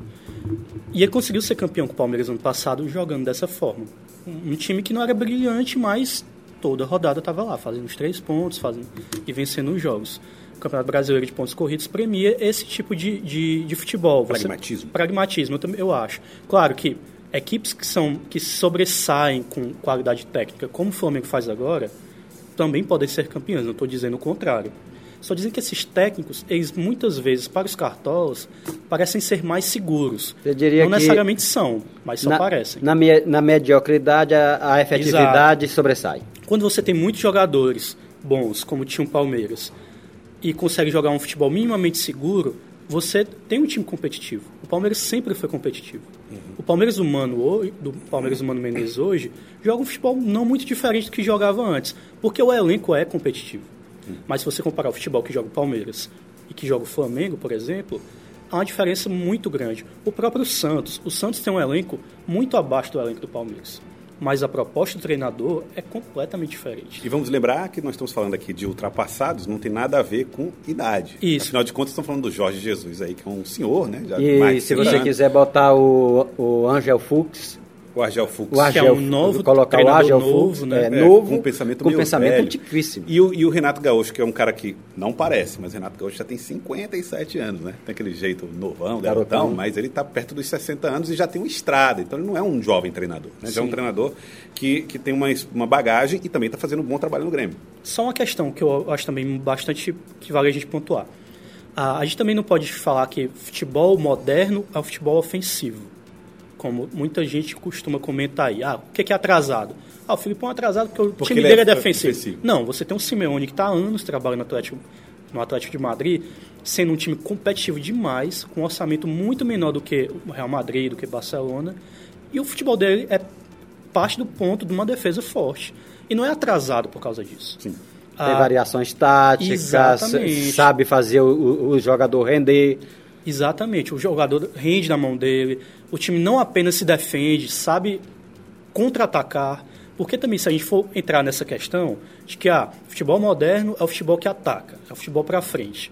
E 0.92 1.02
ele 1.02 1.12
conseguiu 1.12 1.40
ser 1.40 1.54
campeão 1.54 1.86
com 1.86 1.92
o 1.92 1.96
Palmeiras 1.96 2.28
ano 2.28 2.38
passado 2.38 2.88
jogando 2.88 3.24
dessa 3.24 3.46
forma. 3.46 3.84
Um, 4.26 4.52
um 4.52 4.56
time 4.56 4.82
que 4.82 4.92
não 4.92 5.02
era 5.02 5.14
brilhante, 5.14 5.78
mas 5.78 6.24
toda 6.60 6.84
rodada 6.84 7.18
estava 7.18 7.42
lá, 7.42 7.58
fazendo 7.58 7.84
os 7.84 7.96
três 7.96 8.20
pontos 8.20 8.58
fazendo, 8.58 8.86
e 9.26 9.32
vencendo 9.32 9.72
os 9.72 9.82
jogos. 9.82 10.20
Campeonato 10.62 10.86
Brasileiro 10.86 11.26
de 11.26 11.32
Pontos 11.32 11.54
Corridos 11.54 11.86
premia 11.86 12.36
esse 12.40 12.64
tipo 12.64 12.94
de, 12.96 13.18
de, 13.18 13.64
de 13.64 13.74
futebol. 13.74 14.24
Você- 14.24 14.40
Pragmatismo. 14.46 14.90
pragmatismo, 14.90 15.54
eu, 15.56 15.58
também, 15.58 15.80
eu 15.80 15.92
acho. 15.92 16.20
Claro 16.48 16.74
que 16.74 16.96
equipes 17.32 17.72
que 17.72 17.86
são 17.86 18.16
que 18.30 18.38
sobressaem 18.40 19.42
com 19.42 19.72
qualidade 19.74 20.26
técnica, 20.26 20.68
como 20.68 20.90
o 20.90 20.92
Flamengo 20.92 21.26
faz 21.26 21.48
agora, 21.48 21.90
também 22.56 22.82
podem 22.84 23.08
ser 23.08 23.28
campeãs. 23.28 23.64
Não 23.64 23.72
estou 23.72 23.86
dizendo 23.88 24.14
o 24.14 24.18
contrário. 24.18 24.70
Só 25.20 25.34
dizem 25.34 25.52
que 25.52 25.60
esses 25.60 25.84
técnicos, 25.84 26.44
eles 26.50 26.72
muitas 26.72 27.16
vezes 27.16 27.46
para 27.46 27.64
os 27.64 27.76
cartolas 27.76 28.48
parecem 28.88 29.20
ser 29.20 29.44
mais 29.44 29.64
seguros. 29.64 30.34
Eu 30.44 30.52
diria 30.52 30.82
não 30.82 30.90
que 30.90 30.94
necessariamente 30.96 31.42
são, 31.42 31.80
mas 32.04 32.20
só 32.20 32.30
na, 32.30 32.38
parecem. 32.38 32.82
Na, 32.82 32.92
me- 32.94 33.20
na 33.20 33.40
mediocridade, 33.40 34.34
a, 34.34 34.74
a 34.74 34.80
efetividade 34.80 35.68
sobressai. 35.68 36.22
Quando 36.46 36.62
você 36.62 36.82
tem 36.82 36.92
muitos 36.92 37.20
jogadores 37.20 37.96
bons, 38.22 38.64
como 38.64 38.84
tinha 38.84 39.04
o 39.06 39.08
Palmeiras, 39.08 39.72
e 40.42 40.52
consegue 40.52 40.90
jogar 40.90 41.10
um 41.10 41.18
futebol 41.18 41.50
minimamente 41.50 41.98
seguro, 41.98 42.56
você 42.88 43.24
tem 43.24 43.60
um 43.60 43.66
time 43.66 43.84
competitivo. 43.84 44.44
O 44.62 44.66
Palmeiras 44.66 44.98
sempre 44.98 45.34
foi 45.34 45.48
competitivo. 45.48 46.02
O 46.58 46.62
Palmeiras 46.62 46.98
humano 46.98 47.42
hoje, 47.42 47.72
do 47.80 47.92
Palmeiras 48.10 48.40
humano 48.40 48.60
Menezes 48.60 48.98
hoje, 48.98 49.30
joga 49.62 49.82
um 49.82 49.86
futebol 49.86 50.16
não 50.16 50.44
muito 50.44 50.64
diferente 50.64 51.06
do 51.06 51.12
que 51.12 51.22
jogava 51.22 51.62
antes, 51.62 51.94
porque 52.20 52.42
o 52.42 52.52
elenco 52.52 52.94
é 52.94 53.04
competitivo. 53.04 53.64
Mas 54.26 54.40
se 54.40 54.44
você 54.44 54.62
comparar 54.62 54.88
o 54.88 54.92
futebol 54.92 55.22
que 55.22 55.32
joga 55.32 55.48
o 55.48 55.50
Palmeiras 55.50 56.10
e 56.50 56.54
que 56.54 56.66
joga 56.66 56.84
o 56.84 56.86
Flamengo, 56.86 57.36
por 57.36 57.52
exemplo, 57.52 58.00
há 58.50 58.56
uma 58.56 58.64
diferença 58.64 59.08
muito 59.08 59.48
grande. 59.48 59.86
O 60.04 60.12
próprio 60.12 60.44
Santos, 60.44 61.00
o 61.04 61.10
Santos 61.10 61.40
tem 61.40 61.52
um 61.52 61.60
elenco 61.60 61.98
muito 62.26 62.56
abaixo 62.56 62.92
do 62.92 63.00
elenco 63.00 63.20
do 63.20 63.28
Palmeiras. 63.28 63.80
Mas 64.22 64.40
a 64.44 64.48
proposta 64.48 64.96
do 64.98 65.02
treinador 65.02 65.64
é 65.74 65.82
completamente 65.82 66.50
diferente. 66.50 67.02
E 67.04 67.08
vamos 67.08 67.28
lembrar 67.28 67.68
que 67.70 67.80
nós 67.80 67.94
estamos 67.94 68.12
falando 68.12 68.34
aqui 68.34 68.52
de 68.52 68.64
ultrapassados, 68.66 69.48
não 69.48 69.58
tem 69.58 69.70
nada 69.72 69.98
a 69.98 70.02
ver 70.02 70.26
com 70.26 70.52
idade. 70.68 71.18
Isso. 71.20 71.46
Afinal 71.46 71.64
de 71.64 71.72
contas, 71.72 71.90
estamos 71.90 72.06
falando 72.06 72.22
do 72.22 72.30
Jorge 72.30 72.60
Jesus 72.60 73.02
aí, 73.02 73.14
que 73.14 73.28
é 73.28 73.30
um 73.32 73.44
senhor, 73.44 73.88
né? 73.88 74.00
Já 74.08 74.20
E 74.20 74.60
se 74.60 74.68
100 74.68 74.76
você 74.76 74.88
anos. 74.90 75.02
quiser 75.02 75.28
botar 75.28 75.74
o, 75.74 76.28
o 76.38 76.68
Angel 76.68 77.00
Fux, 77.00 77.58
O 77.94 78.02
Argel 78.02 78.26
Fux. 78.26 78.56
o 78.56 78.60
Argel, 78.60 78.94
um 78.94 79.00
novo 79.00 79.44
colocar 79.44 79.76
o 79.76 79.80
treinador 79.80 80.00
Argel 80.00 80.20
novo, 80.20 80.54
Fux, 80.54 80.62
né? 80.66 80.82
é, 80.82 80.86
É, 80.86 80.90
novo, 80.90 81.28
com 81.28 81.34
um 81.36 81.42
pensamento 81.42 81.82
com 81.82 81.88
meio 81.90 81.98
pensamento 81.98 82.30
velho. 82.30 82.44
antiquíssimo. 82.44 83.04
E 83.06 83.20
o, 83.20 83.34
e 83.34 83.44
o 83.44 83.50
Renato 83.50 83.80
Gaúcho, 83.82 84.12
que 84.14 84.20
é 84.22 84.24
um 84.24 84.32
cara 84.32 84.52
que 84.52 84.74
não 84.96 85.12
parece, 85.12 85.60
mas 85.60 85.72
o 85.72 85.74
Renato 85.74 85.98
Gaúcho 85.98 86.16
já 86.16 86.24
tem 86.24 86.38
57 86.38 87.38
anos, 87.38 87.60
né? 87.60 87.74
Tem 87.84 87.92
aquele 87.92 88.14
jeito 88.14 88.46
novão, 88.46 89.00
garotão, 89.00 89.38
Garotão. 89.38 89.54
mas 89.54 89.76
ele 89.76 89.88
está 89.88 90.02
perto 90.02 90.34
dos 90.34 90.46
60 90.46 90.88
anos 90.88 91.10
e 91.10 91.14
já 91.14 91.26
tem 91.26 91.42
uma 91.42 91.46
estrada. 91.48 92.00
Então 92.00 92.18
ele 92.18 92.26
não 92.26 92.36
é 92.36 92.42
um 92.42 92.62
jovem 92.62 92.90
treinador, 92.90 93.30
né? 93.42 93.50
Já 93.50 93.60
é 93.60 93.64
um 93.64 93.68
treinador 93.68 94.12
que, 94.54 94.82
que 94.82 94.98
tem 94.98 95.12
uma, 95.12 95.26
uma 95.54 95.66
bagagem 95.66 96.18
e 96.24 96.28
também 96.30 96.46
está 96.46 96.56
fazendo 96.58 96.80
um 96.80 96.86
bom 96.86 96.98
trabalho 96.98 97.24
no 97.24 97.30
Grêmio. 97.30 97.56
Só 97.82 98.04
uma 98.04 98.12
questão 98.14 98.50
que 98.50 98.62
eu 98.62 98.90
acho 98.90 99.04
também 99.04 99.36
bastante 99.38 99.94
que 100.20 100.32
vale 100.32 100.48
a 100.48 100.52
gente 100.52 100.66
pontuar. 100.66 101.06
Ah, 101.76 101.98
a 101.98 102.04
gente 102.04 102.16
também 102.16 102.34
não 102.34 102.42
pode 102.42 102.72
falar 102.72 103.06
que 103.06 103.28
futebol 103.34 103.98
moderno 103.98 104.64
é 104.74 104.78
o 104.78 104.82
futebol 104.82 105.16
ofensivo. 105.18 105.91
Como 106.62 106.88
muita 106.94 107.24
gente 107.24 107.56
costuma 107.56 107.98
comentar 107.98 108.46
aí. 108.46 108.62
Ah, 108.62 108.76
o 108.76 108.92
que 108.92 109.02
que 109.02 109.12
é 109.12 109.16
atrasado? 109.16 109.74
Ah, 110.06 110.14
o 110.14 110.16
Filipão 110.16 110.48
é 110.48 110.52
atrasado 110.52 110.90
porque 110.90 111.02
o 111.02 111.10
Porque 111.10 111.24
time 111.34 111.40
ele 111.40 111.48
dele 111.48 111.60
é, 111.60 111.62
é 111.72 111.74
defensivo. 111.74 112.12
defensivo. 112.12 112.38
Não, 112.44 112.64
você 112.64 112.84
tem 112.84 112.96
um 112.96 113.00
Simeone 113.00 113.46
que 113.46 113.52
está 113.52 113.64
há 113.64 113.70
anos 113.70 114.04
trabalhando 114.04 114.38
no 114.38 114.44
Atlético, 114.44 114.78
no 115.34 115.40
Atlético 115.40 115.72
de 115.72 115.82
Madrid, 115.82 116.22
sendo 116.62 116.92
um 116.92 116.96
time 116.96 117.16
competitivo 117.16 117.80
demais, 117.80 118.44
com 118.44 118.60
um 118.60 118.64
orçamento 118.64 119.08
muito 119.08 119.44
menor 119.44 119.72
do 119.72 119.80
que 119.80 120.08
o 120.24 120.30
Real 120.30 120.46
Madrid, 120.46 120.88
do 120.90 120.94
que 120.96 121.04
Barcelona. 121.04 121.74
E 122.32 122.38
o 122.38 122.44
futebol 122.44 122.76
dele 122.76 123.08
é 123.10 123.20
parte 123.92 124.16
do 124.16 124.24
ponto 124.24 124.64
de 124.64 124.72
uma 124.72 124.86
defesa 124.86 125.20
forte. 125.20 125.74
E 126.08 126.14
não 126.14 126.24
é 126.24 126.30
atrasado 126.30 126.88
por 126.88 127.02
causa 127.02 127.24
disso. 127.24 127.56
Sim. 127.58 127.70
Tem 127.72 127.80
Ah, 128.16 128.38
variações 128.38 128.92
táticas, 128.92 129.50
exatamente. 129.60 130.52
sabe 130.52 130.84
fazer 130.84 131.20
o- 131.22 131.70
o 131.70 131.78
jogador 131.80 132.22
render. 132.22 132.78
Exatamente. 133.26 133.94
O 133.94 133.98
jogador 133.98 134.50
rende 134.54 134.88
na 134.88 134.96
mão 134.96 135.16
dele. 135.16 135.60
O 135.90 135.98
time 135.98 136.18
não 136.18 136.38
apenas 136.38 136.74
se 136.74 136.84
defende, 136.84 137.50
sabe 137.50 138.00
contra-atacar. 138.72 139.64
Porque 139.96 140.16
também, 140.16 140.38
se 140.38 140.48
a 140.48 140.52
gente 140.52 140.64
for 140.64 140.86
entrar 140.94 141.22
nessa 141.22 141.44
questão 141.44 141.98
de 142.26 142.36
que 142.36 142.48
ah, 142.48 142.70
futebol 142.88 143.20
moderno 143.20 143.76
é 143.78 143.84
o 143.84 143.86
futebol 143.86 144.16
que 144.16 144.26
ataca, 144.26 144.78
é 144.88 144.92
o 144.92 144.96
futebol 144.96 145.22
para 145.22 145.40
frente. 145.42 145.90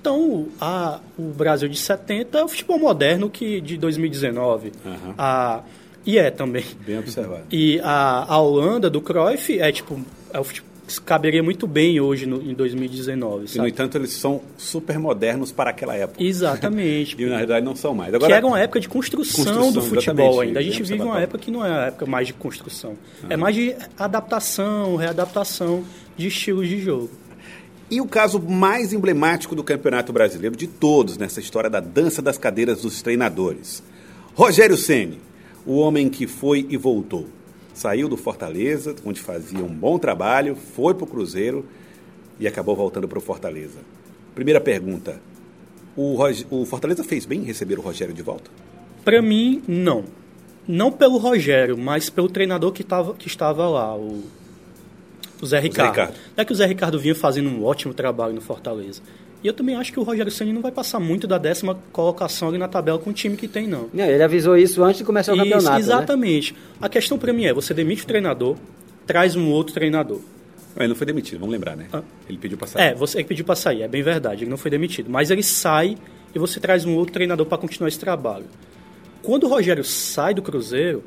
Então, 0.00 0.48
a, 0.60 1.00
o 1.18 1.30
Brasil 1.30 1.68
de 1.68 1.78
70 1.78 2.38
é 2.38 2.44
o 2.44 2.48
futebol 2.48 2.78
moderno 2.78 3.30
que 3.30 3.60
de 3.60 3.76
2019. 3.76 4.72
Aham. 4.84 5.14
A, 5.16 5.62
e 6.06 6.18
é 6.18 6.30
também. 6.30 6.64
Bem 6.86 6.98
observado. 6.98 7.44
E 7.50 7.80
a, 7.80 8.24
a 8.28 8.38
Holanda 8.38 8.88
do 8.88 9.00
Cruyff 9.00 9.58
é 9.58 9.70
tipo. 9.70 10.00
É 10.32 10.38
o 10.38 10.44
futebol, 10.44 10.67
caberia 11.04 11.42
muito 11.42 11.66
bem 11.66 12.00
hoje 12.00 12.24
no, 12.24 12.40
em 12.40 12.54
2019. 12.54 13.36
E, 13.36 13.40
no 13.42 13.48
Sabe? 13.48 13.68
entanto, 13.68 13.98
eles 13.98 14.12
são 14.12 14.40
super 14.56 14.98
modernos 14.98 15.52
para 15.52 15.70
aquela 15.70 15.94
época. 15.94 16.22
Exatamente. 16.22 17.16
E, 17.18 17.26
na 17.26 17.36
realidade, 17.36 17.64
não 17.64 17.74
são 17.74 17.94
mais. 17.94 18.16
que 18.16 18.32
era 18.32 18.46
uma 18.46 18.58
época 18.58 18.80
de 18.80 18.88
construção, 18.88 19.44
Construção, 19.44 19.72
do 19.72 19.82
futebol 19.82 20.40
ainda. 20.40 20.60
A 20.60 20.62
gente 20.62 20.82
vive 20.82 21.02
uma 21.02 21.20
época 21.20 21.38
que 21.38 21.50
não 21.50 21.64
é 21.64 21.70
a 21.70 21.86
época 21.86 22.06
mais 22.06 22.28
de 22.28 22.32
construção. 22.32 22.96
É 23.28 23.36
mais 23.36 23.54
de 23.54 23.74
adaptação, 23.98 24.96
readaptação 24.96 25.84
de 26.16 26.28
estilos 26.28 26.68
de 26.68 26.80
jogo. 26.80 27.10
E 27.90 28.00
o 28.00 28.06
caso 28.06 28.38
mais 28.38 28.92
emblemático 28.92 29.54
do 29.54 29.64
Campeonato 29.64 30.12
Brasileiro 30.12 30.54
de 30.54 30.66
todos 30.66 31.16
nessa 31.16 31.40
história 31.40 31.70
da 31.70 31.80
dança 31.80 32.20
das 32.20 32.36
cadeiras 32.36 32.82
dos 32.82 33.00
treinadores. 33.02 33.82
Rogério 34.34 34.76
Ceni, 34.76 35.18
o 35.64 35.76
homem 35.78 36.08
que 36.08 36.26
foi 36.26 36.66
e 36.68 36.76
voltou. 36.76 37.26
Saiu 37.78 38.08
do 38.08 38.16
Fortaleza, 38.16 38.92
onde 39.04 39.20
fazia 39.20 39.62
um 39.64 39.72
bom 39.72 40.00
trabalho, 40.00 40.56
foi 40.56 40.94
para 40.94 41.04
o 41.04 41.06
Cruzeiro 41.06 41.64
e 42.40 42.48
acabou 42.48 42.74
voltando 42.74 43.06
para 43.06 43.18
o 43.18 43.20
Fortaleza. 43.20 43.78
Primeira 44.34 44.60
pergunta: 44.60 45.20
o, 45.96 46.14
Rog- 46.16 46.44
o 46.50 46.66
Fortaleza 46.66 47.04
fez 47.04 47.24
bem 47.24 47.42
em 47.42 47.44
receber 47.44 47.78
o 47.78 47.80
Rogério 47.80 48.12
de 48.12 48.20
volta? 48.20 48.50
Para 49.04 49.22
mim, 49.22 49.62
não. 49.68 50.06
Não 50.66 50.90
pelo 50.90 51.18
Rogério, 51.18 51.78
mas 51.78 52.10
pelo 52.10 52.28
treinador 52.28 52.72
que, 52.72 52.82
tava, 52.82 53.14
que 53.14 53.28
estava 53.28 53.68
lá, 53.68 53.94
o, 53.96 54.24
o 55.40 55.46
Zé 55.46 55.60
Ricardo. 55.60 55.90
Ricardo. 55.90 56.14
Não 56.36 56.42
é 56.42 56.44
que 56.44 56.52
o 56.52 56.56
Zé 56.56 56.66
Ricardo 56.66 56.98
vinha 56.98 57.14
fazendo 57.14 57.48
um 57.48 57.62
ótimo 57.64 57.94
trabalho 57.94 58.34
no 58.34 58.40
Fortaleza. 58.40 59.00
E 59.42 59.46
eu 59.46 59.52
também 59.52 59.76
acho 59.76 59.92
que 59.92 60.00
o 60.00 60.02
Rogério 60.02 60.32
Ceni 60.32 60.52
não 60.52 60.60
vai 60.60 60.72
passar 60.72 60.98
muito 60.98 61.26
da 61.26 61.38
décima 61.38 61.78
colocação 61.92 62.48
ali 62.48 62.58
na 62.58 62.66
tabela 62.66 62.98
com 62.98 63.10
o 63.10 63.12
time 63.12 63.36
que 63.36 63.46
tem, 63.46 63.68
não. 63.68 63.88
Não, 63.92 64.04
ele 64.04 64.22
avisou 64.22 64.56
isso 64.56 64.82
antes 64.82 64.98
de 64.98 65.04
começar 65.04 65.32
o 65.32 65.36
Isso, 65.36 65.44
campeonato. 65.44 65.74
né? 65.74 65.80
exatamente. 65.80 66.54
A 66.80 66.88
questão 66.88 67.18
para 67.18 67.32
mim 67.32 67.44
é, 67.44 67.52
você 67.52 67.72
demite 67.72 68.02
o 68.02 68.06
treinador, 68.06 68.56
traz 69.06 69.36
um 69.36 69.48
outro 69.50 69.72
treinador. 69.72 70.20
Ele 70.76 70.88
não 70.88 70.96
foi 70.96 71.06
demitido, 71.06 71.40
vamos 71.40 71.52
lembrar, 71.52 71.76
né? 71.76 71.86
Ah. 71.92 72.02
Ele 72.28 72.38
pediu 72.38 72.58
para 72.58 72.66
sair. 72.68 72.82
É, 72.82 72.94
você 72.94 73.22
pediu 73.24 73.44
para 73.44 73.56
sair, 73.56 73.82
é 73.82 73.88
bem 73.88 74.02
verdade, 74.02 74.44
ele 74.44 74.50
não 74.50 74.56
foi 74.58 74.70
demitido. 74.70 75.08
Mas 75.10 75.30
ele 75.30 75.42
sai 75.42 75.96
e 76.34 76.38
você 76.38 76.60
traz 76.60 76.84
um 76.84 76.94
outro 76.94 77.12
treinador 77.12 77.46
para 77.46 77.58
continuar 77.58 77.88
esse 77.88 77.98
trabalho. 77.98 78.44
Quando 79.22 79.44
o 79.44 79.48
Rogério 79.48 79.82
sai 79.84 80.34
do 80.34 80.42
Cruzeiro, 80.42 81.02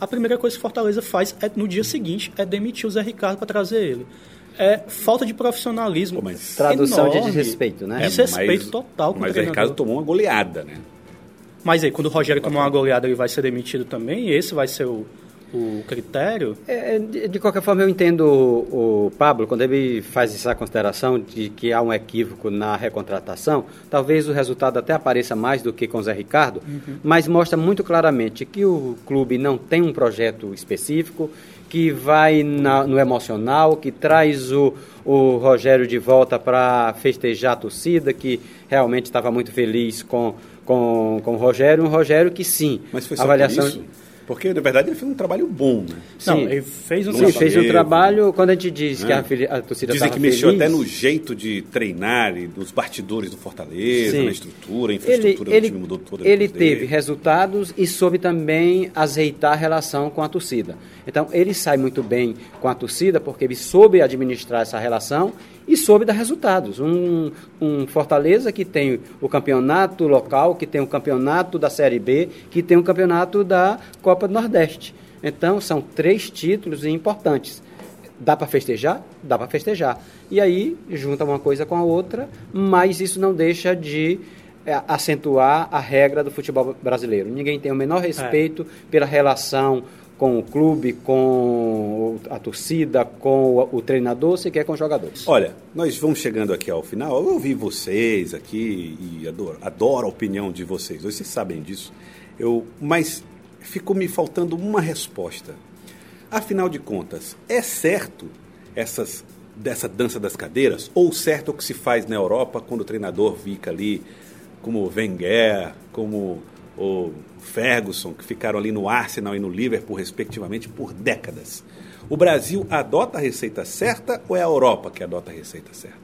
a 0.00 0.06
primeira 0.06 0.36
coisa 0.38 0.56
que 0.56 0.58
o 0.58 0.62
Fortaleza 0.62 1.00
faz 1.02 1.34
é, 1.40 1.50
no 1.54 1.68
dia 1.68 1.84
seguinte 1.84 2.32
é 2.36 2.44
demitir 2.44 2.86
o 2.86 2.90
Zé 2.90 3.02
Ricardo 3.02 3.38
para 3.38 3.46
trazer 3.46 3.84
ele. 3.84 4.06
É 4.58 4.78
falta 4.88 5.24
de 5.26 5.34
profissionalismo. 5.34 6.20
Pô, 6.20 6.24
mas- 6.24 6.54
Tradução 6.56 7.08
de 7.08 7.16
enorme. 7.18 7.32
desrespeito, 7.34 7.86
né? 7.86 8.04
É, 8.04 8.08
Desrespeito 8.08 8.62
mas- 8.64 8.70
total 8.70 9.14
com 9.14 9.20
Mas 9.20 9.28
o 9.28 9.30
o 9.30 9.34
treinador. 9.34 9.62
Ricardo 9.62 9.76
tomou 9.76 9.94
uma 9.96 10.02
goleada, 10.02 10.64
né? 10.64 10.74
Mas 11.64 11.84
aí, 11.84 11.90
quando 11.90 12.06
o 12.06 12.10
Rogério 12.10 12.42
tomar 12.42 12.60
uma 12.60 12.70
goleada, 12.70 13.06
ele 13.06 13.14
vai 13.14 13.28
ser 13.28 13.42
demitido 13.42 13.84
também? 13.84 14.28
E 14.28 14.32
esse 14.34 14.52
vai 14.52 14.66
ser 14.66 14.84
o, 14.84 15.06
o 15.54 15.84
critério? 15.86 16.56
É, 16.66 16.98
de, 16.98 17.28
de 17.28 17.38
qualquer 17.38 17.62
forma, 17.62 17.82
eu 17.82 17.88
entendo 17.88 18.22
o, 18.26 19.06
o 19.06 19.10
Pablo, 19.16 19.46
quando 19.46 19.60
ele 19.62 20.02
faz 20.02 20.34
essa 20.34 20.56
consideração 20.56 21.20
de 21.20 21.50
que 21.50 21.72
há 21.72 21.80
um 21.80 21.92
equívoco 21.92 22.50
na 22.50 22.74
recontratação, 22.76 23.64
talvez 23.88 24.28
o 24.28 24.32
resultado 24.32 24.76
até 24.78 24.92
apareça 24.92 25.36
mais 25.36 25.62
do 25.62 25.72
que 25.72 25.86
com 25.86 25.98
o 25.98 26.02
Zé 26.02 26.12
Ricardo, 26.12 26.60
mas 27.00 27.28
mostra 27.28 27.56
muito 27.56 27.84
claramente 27.84 28.44
que 28.44 28.64
o 28.64 28.96
clube 29.06 29.38
não 29.38 29.56
tem 29.56 29.82
um 29.82 29.92
projeto 29.92 30.52
específico, 30.52 31.30
que 31.72 31.90
vai 31.90 32.42
na- 32.42 32.86
no 32.86 32.98
emocional, 32.98 33.78
que 33.78 33.90
traz 33.90 34.52
o, 34.52 34.74
o 35.06 35.38
Rogério 35.38 35.86
de 35.86 35.96
volta 35.98 36.38
para 36.38 36.92
festejar 37.00 37.54
a 37.54 37.56
torcida, 37.56 38.12
que 38.12 38.38
realmente 38.68 39.06
estava 39.06 39.30
muito 39.30 39.50
feliz 39.50 40.02
com, 40.02 40.34
com, 40.66 41.18
com 41.24 41.32
o 41.32 41.38
Rogério, 41.38 41.82
um 41.82 41.88
Rogério 41.88 42.30
que 42.30 42.44
sim, 42.44 42.82
Mas 42.92 43.06
foi 43.06 43.16
só 43.16 43.22
avaliação 43.22 43.66
isso? 43.66 43.82
Porque, 44.26 44.54
na 44.54 44.60
verdade, 44.60 44.88
ele 44.88 44.96
fez 44.96 45.10
um 45.10 45.14
trabalho 45.14 45.46
bom, 45.46 45.84
né? 45.88 45.96
Não, 46.26 46.36
Sim. 46.36 46.42
ele 46.44 46.62
fez 46.62 47.08
um 47.08 47.12
Sim, 47.12 47.32
fez 47.32 47.54
um 47.56 47.60
teve, 47.60 47.68
trabalho, 47.68 48.32
quando 48.32 48.50
a 48.50 48.52
gente 48.54 48.70
diz 48.70 49.00
que 49.02 49.08
né? 49.10 49.14
a, 49.14 49.22
fili- 49.22 49.46
a 49.46 49.60
torcida 49.60 49.92
Dizem 49.92 50.10
que 50.10 50.20
mexeu 50.20 50.50
feliz, 50.50 50.62
até 50.62 50.70
no 50.70 50.84
jeito 50.84 51.34
de 51.34 51.62
treinar 51.62 52.36
e 52.38 52.46
dos 52.46 52.70
bastidores 52.70 53.30
do 53.30 53.36
Fortaleza, 53.36 54.12
Sim. 54.16 54.24
na 54.24 54.30
estrutura, 54.30 54.92
a 54.92 54.94
ele, 54.94 55.02
infraestrutura 55.02 55.50
ele, 55.50 55.60
do 55.60 55.66
time 55.66 55.78
mudou 55.80 55.98
toda. 55.98 56.26
ele 56.26 56.46
depois 56.46 56.58
dele. 56.58 56.74
teve 56.76 56.86
resultados 56.86 57.74
e 57.76 57.86
soube 57.86 58.18
também 58.18 58.90
azeitar 58.94 59.52
a 59.52 59.56
relação 59.56 60.08
com 60.08 60.22
a 60.22 60.28
torcida. 60.28 60.76
Então, 61.06 61.28
ele 61.32 61.52
sai 61.52 61.76
muito 61.76 62.02
bem 62.02 62.34
com 62.60 62.68
a 62.68 62.74
torcida 62.74 63.18
porque 63.18 63.44
ele 63.44 63.56
soube 63.56 64.00
administrar 64.00 64.62
essa 64.62 64.78
relação 64.78 65.32
e 65.66 65.76
soube 65.76 66.04
dar 66.04 66.12
resultados. 66.12 66.80
Um, 66.80 67.30
um 67.60 67.86
Fortaleza 67.86 68.52
que 68.52 68.64
tem 68.64 69.00
o 69.20 69.28
campeonato 69.28 70.06
local, 70.06 70.54
que 70.54 70.66
tem 70.66 70.80
o 70.80 70.86
campeonato 70.86 71.58
da 71.58 71.70
Série 71.70 71.98
B, 71.98 72.28
que 72.50 72.62
tem 72.62 72.76
o 72.76 72.82
campeonato 72.82 73.44
da 73.44 73.78
Copa 74.00 74.26
do 74.26 74.34
Nordeste. 74.34 74.94
Então, 75.22 75.60
são 75.60 75.80
três 75.80 76.30
títulos 76.30 76.84
importantes. 76.84 77.62
Dá 78.18 78.36
para 78.36 78.46
festejar? 78.46 79.02
Dá 79.22 79.38
para 79.38 79.48
festejar. 79.48 80.00
E 80.30 80.40
aí, 80.40 80.76
junta 80.90 81.24
uma 81.24 81.38
coisa 81.38 81.64
com 81.64 81.76
a 81.76 81.82
outra, 81.82 82.28
mas 82.52 83.00
isso 83.00 83.20
não 83.20 83.34
deixa 83.34 83.74
de 83.74 84.20
é, 84.64 84.80
acentuar 84.86 85.68
a 85.72 85.80
regra 85.80 86.22
do 86.22 86.30
futebol 86.30 86.76
brasileiro. 86.80 87.28
Ninguém 87.28 87.58
tem 87.58 87.72
o 87.72 87.74
menor 87.74 88.00
respeito 88.00 88.64
pela 88.90 89.04
relação 89.04 89.82
com 90.22 90.38
o 90.38 90.42
clube, 90.44 90.92
com 90.92 92.16
a 92.30 92.38
torcida, 92.38 93.04
com 93.04 93.68
o, 93.72 93.82
treinador, 93.82 94.38
sequer 94.38 94.64
com 94.64 94.72
os 94.72 94.78
jogadores. 94.78 95.26
Olha, 95.26 95.52
nós 95.74 95.98
vamos 95.98 96.20
chegando 96.20 96.52
aqui 96.52 96.70
ao 96.70 96.80
final. 96.80 97.20
Eu 97.20 97.32
ouvi 97.32 97.54
vocês 97.54 98.32
aqui 98.32 98.96
e 99.00 99.26
adoro, 99.26 99.58
adoro 99.60 100.06
a 100.06 100.08
opinião 100.08 100.52
de 100.52 100.62
vocês. 100.62 101.02
Vocês 101.02 101.28
sabem 101.28 101.60
disso. 101.60 101.92
Eu, 102.38 102.64
mas 102.80 103.24
ficou 103.58 103.96
me 103.96 104.06
faltando 104.06 104.54
uma 104.54 104.80
resposta. 104.80 105.56
Afinal 106.30 106.68
de 106.68 106.78
contas, 106.78 107.36
é 107.48 107.60
certo 107.60 108.26
essas 108.76 109.24
dessa 109.56 109.88
dança 109.88 110.20
das 110.20 110.36
cadeiras 110.36 110.88
ou 110.94 111.12
certo 111.12 111.48
o 111.48 111.52
que 111.52 111.64
se 111.64 111.74
faz 111.74 112.06
na 112.06 112.14
Europa 112.14 112.60
quando 112.60 112.82
o 112.82 112.84
treinador 112.84 113.36
fica 113.38 113.72
ali 113.72 114.00
como 114.62 114.88
Wenger, 114.88 115.74
como 115.90 116.40
o 116.78 117.10
Ferguson, 117.42 118.12
que 118.12 118.24
ficaram 118.24 118.58
ali 118.58 118.72
no 118.72 118.88
Arsenal 118.88 119.34
e 119.36 119.38
no 119.40 119.48
Liverpool 119.48 119.96
respectivamente 119.96 120.68
por 120.68 120.92
décadas. 120.92 121.62
O 122.08 122.16
Brasil 122.16 122.66
adota 122.70 123.18
a 123.18 123.20
receita 123.20 123.64
certa 123.64 124.20
ou 124.28 124.36
é 124.36 124.40
a 124.40 124.44
Europa 124.44 124.90
que 124.90 125.02
adota 125.04 125.30
a 125.30 125.34
receita 125.34 125.68
certa? 125.72 125.96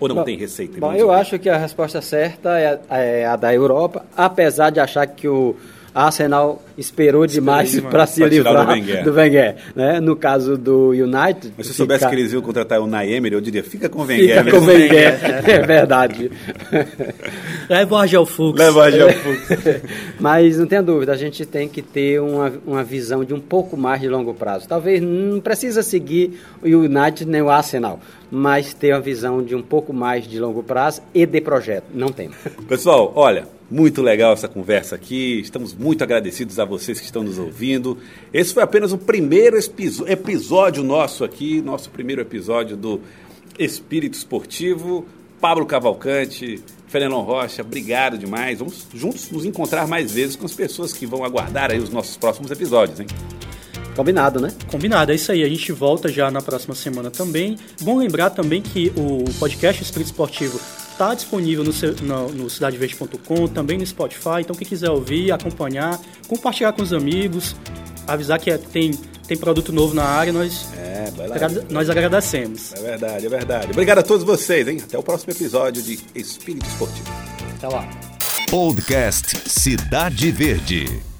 Ou 0.00 0.08
não 0.08 0.16
Bom, 0.16 0.24
tem 0.24 0.36
receita? 0.36 0.78
Bom, 0.80 0.92
eu 0.92 1.10
acho 1.12 1.38
que 1.38 1.48
a 1.48 1.56
resposta 1.56 2.02
certa 2.02 2.58
é, 2.58 2.80
a- 2.90 2.98
é 2.98 3.26
a 3.26 3.36
da 3.36 3.54
Europa, 3.54 4.04
apesar 4.16 4.70
de 4.70 4.80
achar 4.80 5.06
que 5.06 5.28
o 5.28 5.54
Arsenal 5.94 6.60
esperou 6.76 7.24
demais 7.26 7.70
demais. 7.70 7.90
para 7.92 8.06
se 8.06 8.20
Pra 8.20 8.28
livrar 8.28 8.66
do 8.66 8.72
Wenger. 8.72 9.04
do 9.04 9.12
Wenger. 9.12 9.56
né? 9.76 10.00
No 10.00 10.16
caso 10.16 10.58
do 10.58 10.88
United... 10.90 11.52
Mas 11.56 11.66
se 11.66 11.72
eu 11.72 11.76
soubesse 11.76 12.00
fica- 12.00 12.10
que 12.10 12.16
eles 12.20 12.32
iam 12.32 12.42
contratar 12.42 12.80
o 12.80 12.86
Naemer, 12.86 13.32
eu 13.32 13.40
diria, 13.40 13.62
fica 13.62 13.88
com 13.88 14.00
o 14.00 14.04
Wenger. 14.04 14.44
Fica 14.44 14.50
com 14.58 14.64
o. 14.64 14.66
Wenger, 14.66 15.18
é 15.48 15.58
verdade. 15.66 16.30
Leva 17.68 17.94
o 17.94 17.98
Argel 17.98 18.26
Fux. 18.26 18.58
Leva 18.58 18.84
a 18.84 18.90
Gelfux. 18.90 19.48
Mas 20.20 20.58
não 20.58 20.66
tenha 20.66 20.82
dúvida, 20.82 21.12
a 21.12 21.16
gente 21.16 21.44
tem 21.46 21.68
que 21.68 21.80
ter 21.82 22.20
uma, 22.20 22.52
uma 22.66 22.82
visão 22.84 23.24
de 23.24 23.32
um 23.34 23.40
pouco 23.40 23.76
mais 23.76 24.00
de 24.00 24.08
longo 24.08 24.34
prazo. 24.34 24.66
Talvez 24.68 25.00
não 25.00 25.40
precisa 25.40 25.82
seguir 25.82 26.38
o 26.62 26.66
United 26.66 27.24
nem 27.26 27.42
o 27.42 27.50
Arsenal, 27.50 28.00
mas 28.30 28.74
ter 28.74 28.92
uma 28.92 29.00
visão 29.00 29.42
de 29.42 29.54
um 29.54 29.62
pouco 29.62 29.92
mais 29.92 30.26
de 30.26 30.38
longo 30.40 30.62
prazo 30.62 31.02
e 31.14 31.24
de 31.24 31.40
projeto. 31.40 31.84
Não 31.94 32.08
tem. 32.08 32.30
Pessoal, 32.68 33.12
olha, 33.14 33.46
muito 33.70 34.02
legal 34.02 34.32
essa 34.32 34.48
conversa 34.48 34.94
aqui. 34.94 35.40
Estamos 35.40 35.74
muito 35.74 36.02
agradecidos 36.02 36.58
a 36.58 36.64
vocês 36.64 36.98
que 36.98 37.06
estão 37.06 37.22
nos 37.22 37.38
ouvindo. 37.38 37.98
Esse 38.32 38.52
foi 38.52 38.62
apenas 38.62 38.92
o 38.92 38.98
primeiro 38.98 39.58
episódio 40.06 40.82
nosso 40.82 41.24
aqui, 41.24 41.60
nosso 41.62 41.90
primeiro 41.90 42.22
episódio 42.22 42.76
do 42.76 43.00
Espírito 43.58 44.14
Esportivo. 44.14 45.06
Pablo 45.40 45.66
Cavalcante, 45.66 46.62
Fernandão 46.88 47.20
Rocha, 47.20 47.60
obrigado 47.60 48.16
demais. 48.16 48.58
Vamos 48.60 48.86
juntos 48.94 49.30
nos 49.30 49.44
encontrar 49.44 49.86
mais 49.86 50.12
vezes 50.12 50.36
com 50.36 50.46
as 50.46 50.54
pessoas 50.54 50.92
que 50.92 51.04
vão 51.04 51.24
aguardar 51.24 51.70
aí 51.70 51.78
os 51.78 51.90
nossos 51.90 52.16
próximos 52.16 52.50
episódios, 52.50 53.00
hein? 53.00 53.06
Combinado, 53.94 54.40
né? 54.40 54.52
Combinado, 54.70 55.12
é 55.12 55.14
isso 55.14 55.30
aí. 55.30 55.42
A 55.42 55.48
gente 55.48 55.70
volta 55.70 56.08
já 56.08 56.30
na 56.30 56.40
próxima 56.40 56.74
semana 56.74 57.10
também. 57.10 57.56
Bom 57.82 57.98
lembrar 57.98 58.30
também 58.30 58.60
que 58.60 58.92
o 58.96 59.24
podcast 59.38 59.82
Espírito 59.82 60.08
Esportivo 60.08 60.58
está 60.94 61.14
disponível 61.14 61.64
no, 61.64 61.72
no, 62.02 62.28
no 62.30 62.50
cidadeverde.com, 62.50 63.48
também 63.48 63.76
no 63.78 63.84
Spotify. 63.86 64.40
Então, 64.40 64.54
quem 64.56 64.66
quiser 64.66 64.90
ouvir, 64.90 65.30
acompanhar, 65.32 66.00
compartilhar 66.26 66.72
com 66.72 66.82
os 66.82 66.92
amigos, 66.92 67.54
avisar 68.06 68.38
que 68.38 68.50
é- 68.50 68.58
tem, 68.58 68.92
tem 69.26 69.36
produto 69.36 69.72
novo 69.72 69.92
na 69.94 70.04
área, 70.04 70.32
nós, 70.32 70.68
É, 70.76 71.12
nós 71.68 71.90
agradecemos. 71.90 72.72
É 72.74 72.80
verdade, 72.80 73.26
é 73.26 73.28
verdade. 73.28 73.70
Obrigado 73.72 73.98
a 73.98 74.02
todos 74.02 74.24
vocês, 74.24 74.66
hein? 74.68 74.78
Até 74.82 74.96
o 74.96 75.02
próximo 75.02 75.32
episódio 75.32 75.82
de 75.82 75.98
Espírito 76.14 76.66
Esportivo. 76.66 77.10
Até 77.56 77.68
lá. 77.68 77.88
Podcast 78.50 79.36
Cidade 79.48 80.30
Verde. 80.30 81.13